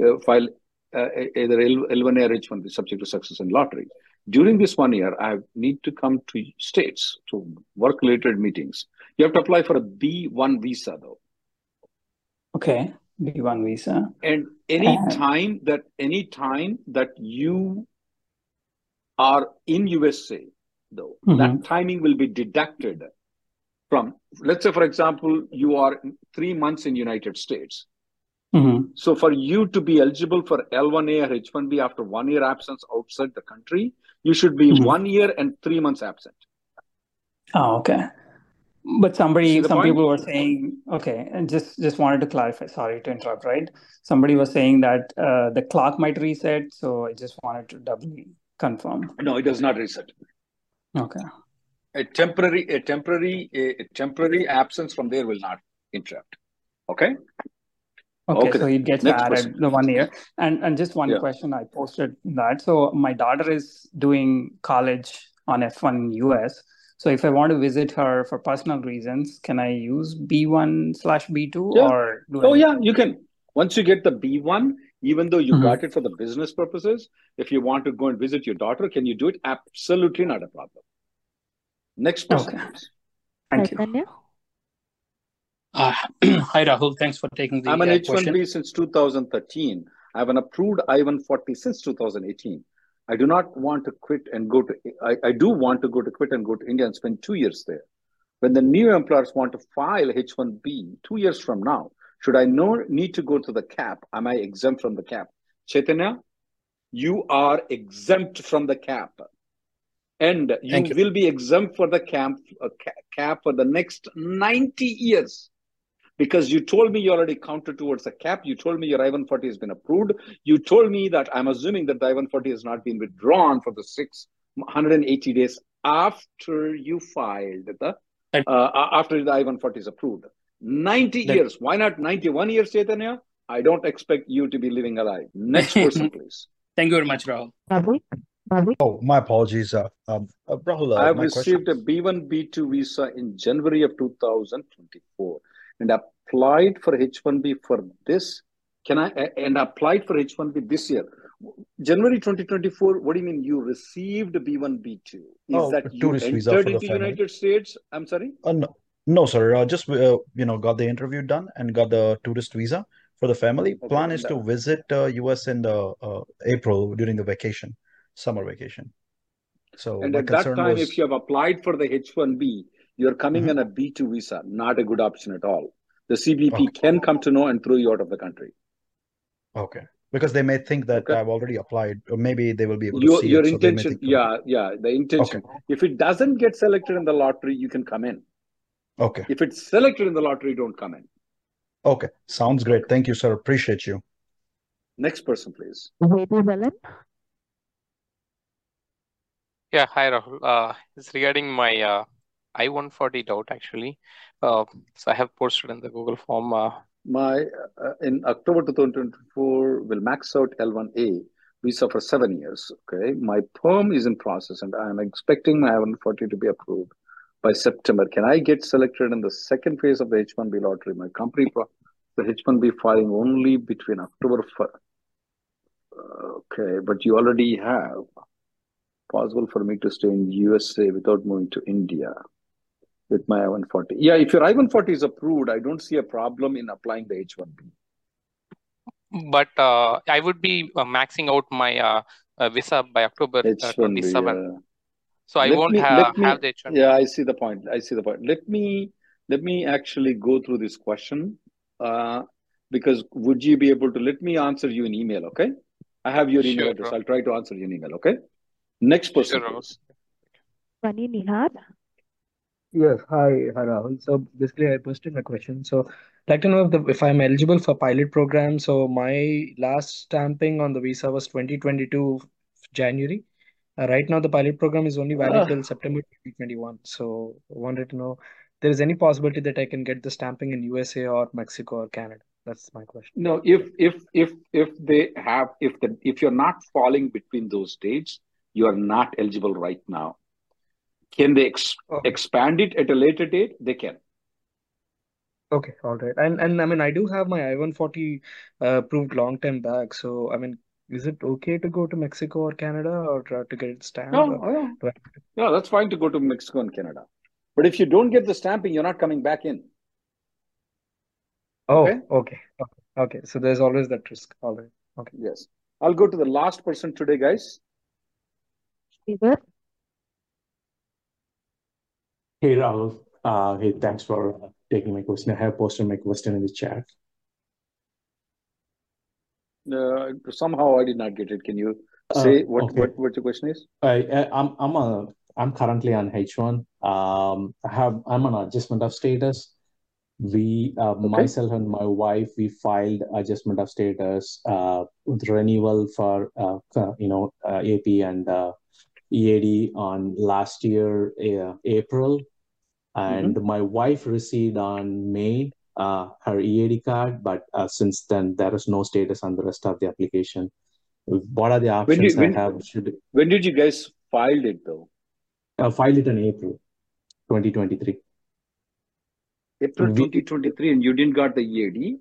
uh, 0.04 0.18
file 0.26 0.48
uh, 0.94 1.08
either 1.36 1.60
L, 1.60 1.86
L1A 1.90 2.30
or 2.30 2.56
H1B 2.56 2.70
subject 2.70 3.00
to 3.00 3.06
success 3.06 3.40
in 3.40 3.48
lottery. 3.48 3.86
During 4.28 4.58
this 4.58 4.76
one 4.76 4.92
year, 4.92 5.16
I 5.20 5.38
need 5.54 5.82
to 5.82 5.92
come 5.92 6.20
to 6.28 6.44
states 6.58 7.18
to 7.30 7.44
work 7.76 8.02
related 8.02 8.38
meetings. 8.38 8.86
You 9.16 9.24
have 9.24 9.34
to 9.34 9.40
apply 9.40 9.62
for 9.62 9.76
a 9.76 9.80
B1 9.80 10.60
visa 10.62 10.96
though. 11.00 11.18
Okay, 12.54 12.92
B1 13.22 13.64
visa. 13.64 14.12
And 14.22 14.46
any 14.68 14.96
And- 14.96 15.10
time 15.10 15.60
that 15.64 15.82
any 15.98 16.24
time 16.24 16.78
that 16.88 17.10
you 17.18 17.86
are 19.18 19.50
in 19.66 19.86
USA, 19.86 20.46
though, 20.90 21.16
Mhm. 21.26 21.38
that 21.38 21.64
timing 21.64 22.00
will 22.00 22.14
be 22.14 22.26
deducted 22.26 23.02
from. 23.88 24.14
Let's 24.40 24.64
say, 24.64 24.72
for 24.72 24.82
example, 24.82 25.46
you 25.50 25.76
are 25.76 26.00
three 26.34 26.54
months 26.54 26.86
in 26.86 26.96
United 26.96 27.36
States. 27.36 27.86
Mhm. 28.54 28.90
So 28.94 29.14
for 29.14 29.32
you 29.32 29.66
to 29.68 29.80
be 29.80 30.00
eligible 30.00 30.42
for 30.42 30.66
L1A 30.72 31.22
or 31.22 31.32
H1B 31.34 31.80
after 31.80 32.02
one 32.02 32.28
year 32.28 32.44
absence 32.44 32.84
outside 32.94 33.34
the 33.34 33.40
country, 33.42 33.94
you 34.22 34.34
should 34.34 34.56
be 34.56 34.72
Mhm. 34.72 34.84
one 34.84 35.06
year 35.06 35.34
and 35.38 35.60
three 35.62 35.80
months 35.80 36.02
absent. 36.02 36.34
Oh, 37.54 37.76
okay. 37.76 38.08
But 39.00 39.14
somebody, 39.14 39.62
some 39.62 39.78
point? 39.78 39.90
people 39.90 40.08
were 40.08 40.18
saying, 40.18 40.82
okay, 40.90 41.28
and 41.32 41.48
just 41.48 41.78
just 41.78 41.98
wanted 41.98 42.20
to 42.22 42.26
clarify. 42.26 42.66
Sorry 42.66 43.00
to 43.00 43.10
interrupt, 43.12 43.44
right? 43.44 43.70
Somebody 44.02 44.34
was 44.34 44.50
saying 44.50 44.80
that 44.80 45.12
uh, 45.16 45.50
the 45.50 45.62
clock 45.62 45.98
might 46.00 46.20
reset, 46.20 46.72
so 46.72 47.06
I 47.06 47.12
just 47.12 47.38
wanted 47.44 47.68
to 47.70 47.78
doubly 47.78 48.30
confirm. 48.58 49.14
No, 49.20 49.36
it 49.36 49.42
does 49.42 49.60
not 49.60 49.76
reset. 49.76 50.10
Okay. 50.98 51.20
A 51.94 52.04
temporary, 52.04 52.66
a 52.68 52.80
temporary, 52.80 53.50
a, 53.54 53.82
a 53.82 53.88
temporary 53.94 54.48
absence 54.48 54.94
from 54.94 55.08
there 55.10 55.26
will 55.26 55.38
not 55.38 55.58
interrupt. 55.92 56.36
Okay. 56.88 57.14
Okay, 58.32 58.48
Okay 58.48 58.58
so 58.58 58.66
then. 58.66 58.74
it 58.74 58.84
gets 58.84 59.04
Next 59.04 59.22
added 59.22 59.36
person. 59.36 59.60
the 59.60 59.68
one 59.68 59.88
year. 59.88 60.10
And 60.38 60.64
and 60.64 60.76
just 60.76 60.94
one 60.94 61.10
Yeah. 61.10 61.18
question, 61.18 61.52
I 61.52 61.64
posted 61.64 62.16
that. 62.24 62.62
So 62.62 62.90
my 62.92 63.12
daughter 63.12 63.50
is 63.50 63.88
doing 63.98 64.58
college 64.62 65.28
on 65.48 65.62
F1 65.62 66.12
US. 66.14 66.62
So 66.98 67.10
if 67.10 67.24
I 67.24 67.30
want 67.30 67.50
to 67.50 67.58
visit 67.58 67.90
her 67.92 68.24
for 68.24 68.38
personal 68.38 68.78
reasons, 68.80 69.40
can 69.42 69.58
I 69.58 69.70
use 69.70 70.14
B1 70.14 70.94
slash 70.94 71.26
B2 71.26 71.56
Yeah. 71.74 71.88
or 71.90 72.26
do 72.30 72.42
Oh 72.44 72.54
I? 72.54 72.58
yeah, 72.58 72.76
you 72.80 72.94
can. 72.94 73.26
Once 73.54 73.76
you 73.76 73.82
get 73.82 74.02
the 74.04 74.12
B1, 74.12 74.76
even 75.02 75.28
though 75.28 75.38
you 75.38 75.54
Mhm. 75.54 75.62
got 75.62 75.84
it 75.84 75.92
for 75.92 76.00
the 76.00 76.10
business 76.10 76.52
purposes, 76.52 77.08
if 77.36 77.50
you 77.52 77.60
want 77.60 77.84
to 77.84 77.92
go 77.92 78.06
and 78.08 78.18
visit 78.18 78.46
your 78.46 78.54
daughter, 78.54 78.88
can 78.88 79.04
you 79.04 79.14
do 79.14 79.28
it? 79.28 79.40
Absolutely 79.44 80.24
not 80.24 80.42
a 80.42 80.48
problem. 80.48 80.84
Next 81.96 82.24
person, 82.24 82.54
Okay. 82.54 82.68
please. 82.68 82.90
Thank 83.50 83.72
you. 83.72 84.12
Uh, 85.74 85.92
hi, 86.22 86.64
Rahul. 86.64 86.98
Thanks 86.98 87.16
for 87.18 87.28
taking 87.34 87.62
the 87.62 87.70
I'm 87.70 87.80
an 87.80 87.88
uh, 87.88 87.92
H1B 87.92 88.06
question. 88.06 88.46
since 88.46 88.72
2013. 88.72 89.86
I 90.14 90.18
have 90.18 90.28
an 90.28 90.36
approved 90.36 90.82
I-140 90.86 91.56
since 91.56 91.80
2018. 91.80 92.62
I 93.08 93.16
do 93.16 93.26
not 93.26 93.56
want 93.56 93.86
to 93.86 93.92
quit 93.92 94.28
and 94.32 94.50
go 94.50 94.62
to, 94.62 94.74
I, 95.02 95.16
I 95.24 95.32
do 95.32 95.48
want 95.48 95.80
to 95.82 95.88
go 95.88 96.02
to 96.02 96.10
quit 96.10 96.32
and 96.32 96.44
go 96.44 96.56
to 96.56 96.66
India 96.66 96.84
and 96.84 96.94
spend 96.94 97.22
two 97.22 97.34
years 97.34 97.64
there. 97.66 97.82
When 98.40 98.52
the 98.52 98.60
new 98.60 98.94
employers 98.94 99.32
want 99.34 99.52
to 99.52 99.60
file 99.74 100.08
H1B 100.08 100.98
two 101.02 101.16
years 101.16 101.40
from 101.40 101.62
now, 101.62 101.90
should 102.20 102.36
I 102.36 102.44
no 102.44 102.82
need 102.88 103.14
to 103.14 103.22
go 103.22 103.38
to 103.38 103.50
the 103.50 103.62
cap? 103.62 104.04
Am 104.12 104.26
I 104.26 104.34
exempt 104.34 104.82
from 104.82 104.94
the 104.94 105.02
cap? 105.02 105.28
Chaitanya, 105.66 106.18
you 106.92 107.24
are 107.30 107.62
exempt 107.70 108.42
from 108.42 108.66
the 108.66 108.76
cap. 108.76 109.12
And 110.20 110.52
you, 110.62 110.84
you. 110.84 110.94
will 110.94 111.10
be 111.12 111.26
exempt 111.26 111.76
for 111.76 111.88
the 111.88 111.98
camp, 111.98 112.40
uh, 112.62 112.68
cap 113.16 113.40
for 113.42 113.52
the 113.52 113.64
next 113.64 114.06
90 114.14 114.84
years 114.84 115.50
because 116.18 116.50
you 116.50 116.60
told 116.60 116.92
me 116.92 117.00
you 117.00 117.10
already 117.12 117.34
counted 117.34 117.78
towards 117.78 118.04
the 118.04 118.10
cap. 118.12 118.42
You 118.44 118.54
told 118.54 118.78
me 118.78 118.86
your 118.86 119.02
I-140 119.02 119.44
has 119.46 119.58
been 119.58 119.70
approved. 119.70 120.12
You 120.44 120.58
told 120.58 120.90
me 120.90 121.08
that 121.10 121.28
I'm 121.34 121.48
assuming 121.48 121.86
that 121.86 122.00
the 122.00 122.06
I-140 122.06 122.50
has 122.50 122.64
not 122.64 122.84
been 122.84 122.98
withdrawn 122.98 123.60
for 123.60 123.72
the 123.72 123.82
six 123.84 124.26
180 124.54 125.32
days 125.32 125.58
after 125.84 126.74
you 126.74 127.00
filed 127.00 127.66
the 127.80 127.94
That- 128.32 128.44
uh, 128.46 128.70
after 128.92 129.22
the 129.24 129.32
I-140 129.32 129.76
is 129.78 129.86
approved. 129.86 130.24
90 130.60 131.26
That- 131.26 131.34
years. 131.36 131.56
Why 131.60 131.76
not 131.76 131.98
91 131.98 132.50
years, 132.50 132.70
Chaitanya? 132.70 133.20
I 133.48 133.60
don't 133.62 133.84
expect 133.84 134.24
you 134.28 134.48
to 134.48 134.58
be 134.58 134.70
living 134.70 134.98
alive. 134.98 135.28
Next 135.34 135.74
person, 135.74 136.10
please. 136.16 136.46
Thank 136.76 136.90
you 136.90 136.96
very 136.96 137.06
much, 137.06 137.26
Rahul. 137.26 137.50
Bhavik? 137.70 138.02
Bhavik? 138.50 138.76
Oh, 138.80 138.98
my 139.02 139.18
apologies. 139.18 139.74
Uh, 139.74 139.88
um, 140.08 140.28
uh, 140.48 140.56
Rahul, 140.56 140.96
I 140.96 141.02
uh, 141.02 141.04
have 141.06 141.16
my 141.16 141.26
question. 141.28 141.64
received 141.64 141.68
a 141.68 141.74
B1, 141.74 142.28
B2 142.28 142.70
visa 142.70 143.10
in 143.14 143.36
January 143.36 143.82
of 143.82 143.96
2024 143.98 145.40
and 145.80 145.90
applied 145.90 146.78
for 146.82 146.96
H1B 146.96 147.56
for 147.66 147.84
this. 148.06 148.42
Can 148.86 148.98
I, 148.98 149.08
and 149.36 149.56
applied 149.58 150.06
for 150.06 150.16
H1B 150.16 150.68
this 150.68 150.90
year. 150.90 151.04
January 151.80 152.18
2024, 152.18 153.00
what 153.00 153.14
do 153.14 153.20
you 153.20 153.26
mean 153.26 153.42
you 153.42 153.60
received 153.60 154.34
B1, 154.34 154.78
B2? 154.78 155.14
Is 155.14 155.22
Oh, 155.52 155.70
that 155.70 155.92
you 155.92 156.00
tourist 156.00 156.26
visa 156.26 156.50
entered 156.50 156.64
for 156.64 156.78
the 156.78 156.86
into. 156.86 156.98
United 156.98 157.30
States? 157.30 157.76
I'm 157.90 158.06
sorry? 158.06 158.32
Uh, 158.44 158.52
no, 158.52 158.76
no, 159.06 159.26
sir. 159.26 159.54
Uh, 159.56 159.64
just 159.64 159.88
uh, 159.88 160.18
you 160.34 160.44
know, 160.44 160.58
got 160.58 160.78
the 160.78 160.86
interview 160.86 161.22
done 161.22 161.48
and 161.56 161.74
got 161.74 161.90
the 161.90 162.18
tourist 162.24 162.54
visa 162.54 162.84
for 163.18 163.26
the 163.28 163.34
family. 163.34 163.74
Okay, 163.74 163.88
Plan 163.88 164.10
is 164.10 164.24
and 164.24 164.34
to 164.34 164.42
visit 164.42 164.84
uh, 164.92 165.06
US 165.06 165.48
in 165.48 165.62
the 165.62 165.92
uh, 166.00 166.20
April 166.46 166.94
during 166.94 167.16
the 167.16 167.24
vacation, 167.24 167.76
summer 168.14 168.44
vacation. 168.44 168.92
So 169.76 170.02
And 170.02 170.14
at 170.14 170.26
that 170.26 170.44
time, 170.44 170.74
was 170.74 170.82
if 170.82 170.98
you 170.98 171.04
have 171.04 171.12
applied 171.12 171.64
for 171.64 171.76
the 171.76 171.88
H1B, 171.88 172.64
you're 172.96 173.14
coming 173.14 173.44
Mhm. 173.44 173.50
on 173.50 173.58
a 173.58 173.64
B2 173.64 174.10
visa, 174.10 174.42
not 174.44 174.78
a 174.78 174.84
good 174.84 175.00
option 175.00 175.32
at 175.34 175.44
all. 175.44 175.74
The 176.08 176.16
CBP 176.16 176.52
okay, 176.68 176.80
can 176.80 177.00
come 177.00 177.18
to 177.20 177.30
know 177.30 177.46
and 177.48 177.62
throw 177.62 177.76
you 177.76 177.92
out 177.92 178.00
of 178.00 178.10
the 178.10 178.16
country. 178.18 178.52
okay, 179.54 179.82
because 180.12 180.32
they 180.32 180.42
may 180.42 180.56
think 180.58 180.86
that 180.86 181.02
Okay. 181.02 181.14
I've 181.14 181.28
already 181.28 181.56
applied, 181.56 182.00
or 182.10 182.16
maybe 182.16 182.52
they 182.52 182.66
will 182.66 182.76
be 182.78 182.86
able 182.88 183.00
to 183.00 183.06
Your 183.06 183.20
see 183.20 183.28
your 183.28 183.40
it, 183.42 183.50
so 183.52 183.58
they 183.58 183.68
may 183.70 183.72
intention, 183.72 183.98
think. 183.98 184.10
yeah, 184.10 184.36
yeah, 184.46 184.70
the 184.80 184.88
intention. 184.88 185.38
Okay, 185.38 185.38
intention. 185.38 185.64
If 185.68 185.82
it 185.82 185.98
doesn't 185.98 186.36
get 186.36 186.56
selected 186.56 186.96
in 186.96 187.04
the 187.04 187.12
lottery, 187.12 187.54
you 187.54 187.68
can 187.68 187.84
come 187.84 188.04
in. 188.04 188.22
okay, 188.98 189.24
If 189.28 189.42
it's 189.42 189.62
selected 189.74 190.06
in 190.06 190.14
the 190.14 190.22
lottery, 190.22 190.54
don't 190.54 190.76
come 190.76 190.94
in. 190.94 191.08
okay. 191.84 192.08
Sounds 192.28 192.64
great. 192.64 192.88
Thank 192.88 193.08
you, 193.08 193.14
sir. 193.14 193.32
Appreciate 193.32 193.86
you. 193.86 194.00
Next 194.98 195.22
person, 195.22 195.52
please. 195.52 195.90
Vedi 196.02 196.42
Velan? 196.50 196.72
Yeah, 199.72 199.86
hi 199.86 200.10
Rahul. 200.10 200.38
Uh, 200.42 200.74
it's 200.96 201.12
regarding 201.14 201.50
my 201.50 201.70
uh, 201.80 202.04
I-140 202.54 203.26
doubt 203.26 203.48
actually. 203.50 203.98
Uh, 204.42 204.64
so 204.94 205.10
I 205.10 205.14
have 205.14 205.34
posted 205.36 205.70
in 205.70 205.80
the 205.80 205.88
Google 205.88 206.16
form. 206.16 206.52
Uh, 206.52 206.70
My 207.04 207.44
uh, 207.84 207.94
in 208.00 208.22
October 208.26 208.62
2024 208.62 209.82
will 209.82 210.00
max 210.00 210.36
out 210.36 210.52
L1A 210.60 211.20
visa 211.64 211.88
for 211.88 212.00
seven 212.00 212.38
years. 212.38 212.70
Okay, 212.92 213.12
my 213.18 213.40
perm 213.54 213.92
is 213.92 214.06
in 214.06 214.16
process, 214.16 214.62
and 214.62 214.74
I 214.74 214.90
am 214.90 214.98
expecting 215.00 215.60
my 215.60 215.70
I-140 215.74 216.30
to 216.30 216.36
be 216.36 216.48
approved 216.48 216.92
by 217.42 217.52
September. 217.52 218.06
Can 218.06 218.24
I 218.24 218.38
get 218.38 218.64
selected 218.64 219.12
in 219.12 219.20
the 219.20 219.30
second 219.30 219.80
phase 219.80 220.00
of 220.00 220.10
the 220.10 220.16
H1B 220.16 220.60
lottery? 220.62 220.94
My 220.94 221.08
company, 221.08 221.46
pro- 221.50 221.70
the 222.16 222.24
H1B 222.24 222.72
filing 222.82 223.10
only 223.10 223.56
between 223.56 224.00
October. 224.00 224.44
fir- 224.56 224.78
Okay, 226.34 226.78
but 226.84 227.04
you 227.04 227.16
already 227.16 227.56
have 227.56 228.04
possible 229.10 229.46
for 229.52 229.62
me 229.64 229.76
to 229.78 229.90
stay 229.90 230.08
in 230.08 230.30
USA 230.32 230.90
without 230.90 231.24
moving 231.26 231.50
to 231.50 231.62
India 231.66 232.12
with 233.12 233.28
my 233.28 233.44
I-140. 233.44 233.96
Yeah, 234.08 234.16
if 234.16 234.32
your 234.32 234.42
I-140 234.42 234.88
is 234.88 235.02
approved, 235.02 235.50
I 235.50 235.58
don't 235.58 235.80
see 235.82 235.96
a 235.96 236.02
problem 236.02 236.56
in 236.56 236.68
applying 236.70 237.06
the 237.08 237.16
H1B. 237.24 237.70
but 239.30 239.48
uh, 239.58 240.00
I 240.08 240.20
would 240.26 240.40
be 240.40 240.70
uh, 240.74 240.84
maxing 240.84 241.30
out 241.34 241.44
my 241.62 241.78
uh, 241.78 242.02
uh, 242.38 242.48
visa 242.48 242.82
by 242.94 243.04
October 243.04 243.40
uh, 243.40 243.42
H1B, 243.42 243.76
27. 243.76 244.36
yeah. 244.52 244.58
So 245.26 245.40
I 245.40 245.48
Let 245.48 245.58
won't 245.58 245.72
me, 245.74 245.78
ha 245.80 246.12
me, 246.16 246.24
have 246.24 246.40
the 246.40 246.52
H1B. 246.52 246.76
yeah, 246.82 246.92
I 246.94 247.04
see 247.04 247.22
the 247.22 247.34
point. 247.34 247.68
I 247.70 247.78
see 247.78 247.94
the 247.94 248.02
point. 248.02 248.26
Let 248.26 248.48
me, 248.48 248.90
let 249.28 249.42
me 249.42 249.66
actually 249.66 250.14
go 250.14 250.40
through 250.40 250.58
this 250.58 250.76
question, 250.76 251.38
uh, 251.80 252.22
because 252.70 253.04
would 253.12 253.44
you 253.44 253.56
be 253.58 253.68
able 253.70 253.92
to, 253.92 254.00
let 254.00 254.20
me 254.22 254.36
answer 254.38 254.68
you 254.68 254.84
in 254.86 254.94
email, 254.94 255.26
okay? 255.26 255.50
I 256.04 256.10
have 256.10 256.30
your 256.30 256.42
email 256.44 256.64
Sure, 256.66 256.70
address. 256.72 256.88
bro. 256.88 256.98
I'll 256.98 257.04
try 257.04 257.20
to 257.20 257.34
answer 257.34 257.54
you 257.54 257.64
in 257.64 257.72
email, 257.72 257.94
okay? 257.96 258.16
Next 258.80 259.10
person, 259.14 259.40
Sure, 259.40 259.50
Rahul. 259.50 259.78
Sunny 260.84 261.08
Nihar? 261.08 261.50
Yes, 262.72 263.00
hi, 263.08 263.30
hi 263.54 263.64
Rahul. 263.66 264.02
So 264.02 264.18
basically, 264.38 264.72
I 264.72 264.78
posted 264.78 265.12
my 265.14 265.20
question. 265.22 265.64
So, 265.64 265.80
I'd 266.26 266.30
like 266.30 266.42
to 266.42 266.48
know 266.48 266.64
if 266.64 266.70
the 266.70 266.84
if 266.86 267.02
I'm 267.02 267.20
eligible 267.20 267.58
for 267.58 267.74
pilot 267.74 268.12
program. 268.12 268.58
So 268.58 268.88
my 268.88 269.46
last 269.58 270.02
stamping 270.02 270.60
on 270.60 270.72
the 270.72 270.80
visa 270.80 271.10
was 271.10 271.26
2022 271.28 272.20
January. 272.72 273.24
Uh, 273.78 273.88
right 273.88 274.08
now, 274.08 274.20
the 274.20 274.28
pilot 274.28 274.58
program 274.58 274.86
is 274.86 274.96
only 274.98 275.14
valid 275.14 275.42
Uh, 275.42 275.46
till 275.46 275.62
September 275.62 276.00
2021. 276.00 276.78
So 276.84 277.36
I 277.50 277.58
wanted 277.58 277.90
to 277.90 277.96
know 277.96 278.18
there 278.62 278.70
is 278.70 278.80
any 278.80 278.94
possibility 278.94 279.40
that 279.40 279.58
I 279.58 279.66
can 279.66 279.84
get 279.84 280.02
the 280.02 280.10
stamping 280.10 280.52
in 280.52 280.62
USA 280.62 281.06
or 281.06 281.28
Mexico 281.34 281.76
or 281.76 281.88
Canada. 281.88 282.20
That's 282.46 282.72
my 282.74 282.84
question. 282.84 283.12
no, 283.16 283.40
if 283.44 283.68
if 283.78 284.02
if 284.14 284.32
if 284.52 284.70
they 284.78 285.10
have 285.16 285.48
if 285.60 285.78
the 285.80 285.96
if 286.02 286.22
you're 286.22 286.38
not 286.46 286.64
falling 286.72 287.08
between 287.10 287.48
those 287.48 287.76
dates, 287.76 288.20
you 288.54 288.66
are 288.66 288.76
not 288.76 289.14
eligible 289.18 289.54
right 289.54 289.80
now. 289.88 290.16
Can 291.16 291.34
they 291.34 291.46
ex 291.46 291.76
Oh, 291.88 292.02
expand 292.04 292.60
it 292.60 292.74
at 292.76 292.90
a 292.90 292.94
later 292.94 293.26
date? 293.26 293.56
They 293.60 293.74
can. 293.74 293.98
okay, 295.50 295.72
all 295.84 295.96
right. 295.96 296.14
And 296.16 296.40
and 296.40 296.60
I 296.60 296.66
mean, 296.66 296.80
I 296.80 296.90
do 296.90 297.06
have 297.06 297.28
my 297.28 297.50
I-140 297.50 298.22
uh, 298.60 298.78
approved 298.84 299.14
long 299.14 299.38
time 299.38 299.60
back. 299.60 299.94
So 299.94 300.32
I 300.32 300.36
mean, 300.38 300.58
is 300.90 301.06
it 301.06 301.18
okay 301.22 301.58
to 301.58 301.68
go 301.68 301.86
to 301.86 301.96
Mexico 301.96 302.40
or 302.40 302.52
Canada 302.52 302.90
or 302.90 303.20
uh, 303.34 303.44
to 303.50 303.56
get 303.56 303.70
it 303.70 303.82
stamped? 303.84 304.16
No, 304.16 304.34
Or 304.36 304.52
yeah, 304.52 304.72
do 304.80 304.88
I- 304.88 305.50
that's 305.52 305.68
fine 305.68 305.90
to 305.90 305.96
go 305.96 306.08
to 306.08 306.20
Mexico 306.20 306.60
and 306.60 306.72
Canada. 306.74 307.06
But 307.56 307.66
if 307.66 307.78
you 307.80 307.86
don't 307.86 308.10
get 308.10 308.26
the 308.26 308.34
stamping, 308.34 308.72
you're 308.74 308.82
not 308.82 308.98
coming 308.98 309.22
back 309.22 309.44
in. 309.44 309.64
Oh, 311.68 311.84
Okay? 311.86 312.00
okay, 312.10 312.40
okay, 312.60 312.82
okay. 312.98 313.20
So 313.24 313.38
there's 313.38 313.60
always 313.60 313.88
that 313.88 314.08
risk. 314.10 314.34
All 314.42 314.54
right. 314.56 314.70
Okay. 314.98 315.16
Yes. 315.16 315.46
I'll 315.80 315.94
go 315.94 316.06
to 316.06 316.16
the 316.16 316.24
last 316.24 316.64
person 316.64 316.94
today, 316.94 317.16
guys. 317.16 317.60
River, 319.06 319.40
Hey 322.42 322.56
Rahul, 322.56 322.98
uh, 323.22 323.56
hey, 323.58 323.70
thanks 323.70 324.02
for 324.02 324.50
taking 324.68 324.92
my 324.92 325.02
question. 325.02 325.30
I 325.30 325.36
have 325.36 325.56
posted 325.56 325.86
my 325.86 325.94
question 325.94 326.34
in 326.34 326.42
the 326.42 326.52
chat. 326.52 326.82
Uh, 329.72 330.14
somehow 330.28 330.80
I 330.80 330.84
did 330.84 330.96
not 330.96 331.14
get 331.14 331.30
it. 331.30 331.44
Can 331.44 331.56
you 331.56 331.76
Uh, 332.10 332.22
say 332.24 332.42
what 332.42 332.64
okay. 332.64 332.80
what 332.80 332.98
what 332.98 333.14
your 333.14 333.22
question 333.22 333.48
is? 333.50 333.60
I'm 333.82 334.56
I'm 334.58 334.74
a 334.74 335.06
I'm 335.36 335.52
currently 335.52 335.94
on 335.94 336.10
H1. 336.10 336.66
Um, 336.82 337.54
I 337.62 337.70
have 337.72 338.02
I'm 338.08 338.26
on 338.26 338.34
adjustment 338.48 338.82
of 338.82 338.92
status. 338.92 339.54
Uh, 340.24 340.94
myself 341.14 341.52
and 341.52 341.68
my 341.68 341.84
wife 341.84 342.34
we 342.36 342.48
filed 342.48 343.06
adjustment 343.14 343.60
of 343.60 343.70
status 343.70 344.40
uh, 344.46 344.82
with 345.04 345.28
renewal 345.28 345.86
for 345.94 346.32
uh, 346.36 346.58
uh, 346.74 346.90
you 346.98 347.08
know 347.08 347.30
uh, 347.46 347.62
AP 347.62 347.86
and 348.10 348.28
uh, 348.28 348.52
EAD 349.12 349.72
on 349.76 350.14
last 350.16 350.64
year 350.64 351.12
uh, 351.20 351.54
April, 351.64 352.20
and 352.94 353.34
Mm-hmm. 353.34 353.42
my 353.42 353.60
wife 353.60 354.06
received 354.06 354.56
on 354.56 355.12
May 355.12 355.52
uh, 355.76 356.10
her 356.24 356.38
EAD 356.40 356.80
card, 356.84 357.22
but 357.22 357.44
uh, 357.54 357.68
since 357.68 358.04
then 358.04 358.34
there 358.36 358.54
is 358.54 358.68
no 358.68 358.82
status 358.82 359.22
on 359.22 359.36
the 359.36 359.42
rest 359.42 359.66
of 359.66 359.80
the 359.80 359.88
application. 359.88 360.50
What 361.06 361.52
are 361.52 361.60
the 361.60 361.70
When 361.84 362.00
options 362.00 362.00
did 362.00 362.18
I 362.18 362.28
when 362.28 362.32
have? 362.32 362.62
Should 362.64 362.94
when 363.12 363.28
did 363.28 363.44
you 363.44 363.52
guys 363.52 363.90
filed 364.10 364.44
it 364.44 364.64
though? 364.64 364.88
uh, 365.58 365.70
filed 365.70 365.98
it 365.98 366.06
in 366.08 366.18
April 366.18 366.60
2023. 367.28 367.98
April 369.62 369.88
We, 369.88 369.94
2023, 369.94 370.72
and 370.72 370.84
you 370.84 370.92
didn't 370.92 371.14
got 371.14 371.34
the 371.34 371.40
EAD? 371.42 372.00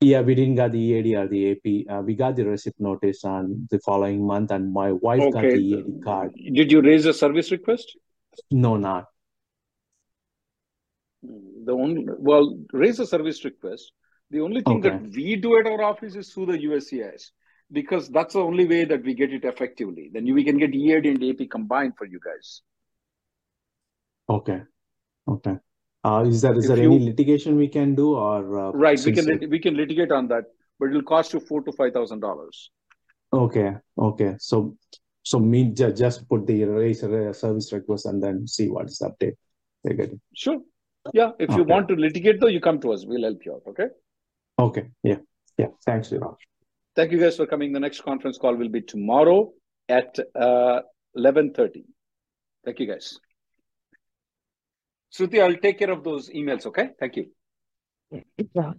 yeah, 0.00 0.22
we 0.22 0.34
didn't 0.34 0.54
got 0.56 0.72
the 0.72 0.78
EAD 0.80 1.14
or 1.16 1.28
the 1.28 1.50
AP. 1.52 1.86
Uh, 1.92 2.02
we 2.02 2.14
got 2.14 2.36
the 2.36 2.44
receipt 2.44 2.74
notice 2.78 3.24
on 3.24 3.68
the 3.70 3.78
following 3.80 4.26
month, 4.26 4.50
and 4.50 4.72
my 4.72 4.92
wife 4.92 5.30
got 5.30 5.50
the 5.50 5.58
EAD 5.58 6.00
card. 6.04 6.32
Did 6.54 6.72
you 6.72 6.80
raise 6.80 7.04
a 7.06 7.12
service 7.12 7.50
request? 7.50 7.96
No, 8.50 8.76
not. 8.76 9.09
The 11.64 11.72
only 11.72 12.06
well, 12.18 12.58
raise 12.72 12.98
a 13.00 13.06
service 13.06 13.44
request. 13.44 13.92
The 14.30 14.40
only 14.40 14.62
thing 14.62 14.78
Okay. 14.78 14.90
that 14.90 15.02
we 15.02 15.36
do 15.36 15.58
at 15.58 15.66
our 15.66 15.82
office 15.82 16.14
is 16.14 16.32
through 16.32 16.46
the 16.46 16.58
USCIS 16.58 17.30
because 17.72 18.08
that's 18.08 18.34
the 18.34 18.40
only 18.40 18.66
way 18.66 18.84
that 18.84 19.02
we 19.02 19.14
get 19.14 19.32
it 19.32 19.44
effectively. 19.44 20.10
Then 20.12 20.32
we 20.32 20.44
can 20.44 20.58
get 20.58 20.74
EAD 20.74 21.06
and 21.06 21.22
AP 21.24 21.48
combined 21.50 21.94
for 21.98 22.06
you 22.06 22.20
guys. 22.24 22.62
Okay. 24.28 24.62
Okay. 25.28 25.56
Uh, 26.04 26.24
is 26.26 26.40
there 26.40 26.56
is 26.56 26.64
If 26.70 26.76
there 26.76 26.84
any 26.86 26.98
litigation 27.00 27.56
we 27.56 27.68
can 27.68 27.94
do, 27.94 28.14
or 28.14 28.58
uh, 28.58 28.70
right, 28.72 28.98
we 29.04 29.12
can 29.12 29.28
it, 29.30 29.50
we 29.50 29.58
can 29.58 29.76
litigate 29.76 30.10
on 30.10 30.28
that, 30.28 30.44
but 30.78 30.86
it'll 30.88 31.02
cost 31.02 31.34
you 31.34 31.40
four 31.40 31.62
to 31.62 31.72
five 31.72 31.92
thousand 31.92 32.20
dollars. 32.20 32.70
okay, 33.32 33.74
okay. 33.98 34.34
So 34.38 34.76
so 35.22 35.38
me 35.38 35.64
ju- 35.74 35.92
just 35.92 36.26
put 36.28 36.46
the 36.46 36.64
raise 36.64 37.02
a 37.02 37.34
service 37.34 37.70
request 37.72 38.06
and 38.06 38.22
then 38.22 38.46
see 38.46 38.68
what 38.70 38.86
is 38.86 38.98
the 38.98 39.10
update. 39.10 39.34
They 39.84 39.94
get 39.94 40.12
it. 40.12 40.20
Sure. 40.34 40.60
Yeah. 41.12 41.30
If 41.38 41.50
you 41.50 41.64
want 41.64 41.88
to 41.88 41.94
litigate 41.94 42.40
though, 42.40 42.46
you 42.46 42.60
come 42.60 42.80
to 42.80 42.92
us. 42.92 43.04
We'll 43.06 43.22
help 43.22 43.44
you 43.44 43.54
out. 43.54 43.62
Okay. 43.68 43.86
Okay. 44.58 44.88
Yeah. 45.02 45.16
Yeah. 45.58 45.68
Thanks, 45.84 46.10
Viraj. 46.10 46.36
Thank 46.96 47.12
you 47.12 47.20
guys 47.20 47.36
for 47.36 47.46
coming. 47.46 47.72
The 47.72 47.80
next 47.80 48.02
conference 48.02 48.38
call 48.38 48.54
will 48.56 48.68
be 48.68 48.82
tomorrow 48.82 49.52
at 49.88 50.18
uh, 50.34 50.80
eleven 51.14 51.52
thirty. 51.52 51.84
Thank 52.64 52.80
you 52.80 52.86
guys. 52.86 53.18
Shruti, 55.12 55.42
I'll 55.42 55.56
take 55.56 55.78
care 55.78 55.90
of 55.90 56.04
those 56.04 56.30
emails. 56.30 56.66
Okay. 56.66 56.90
Thank 56.98 57.16
you. 57.16 57.30
Rahul. 58.56 58.78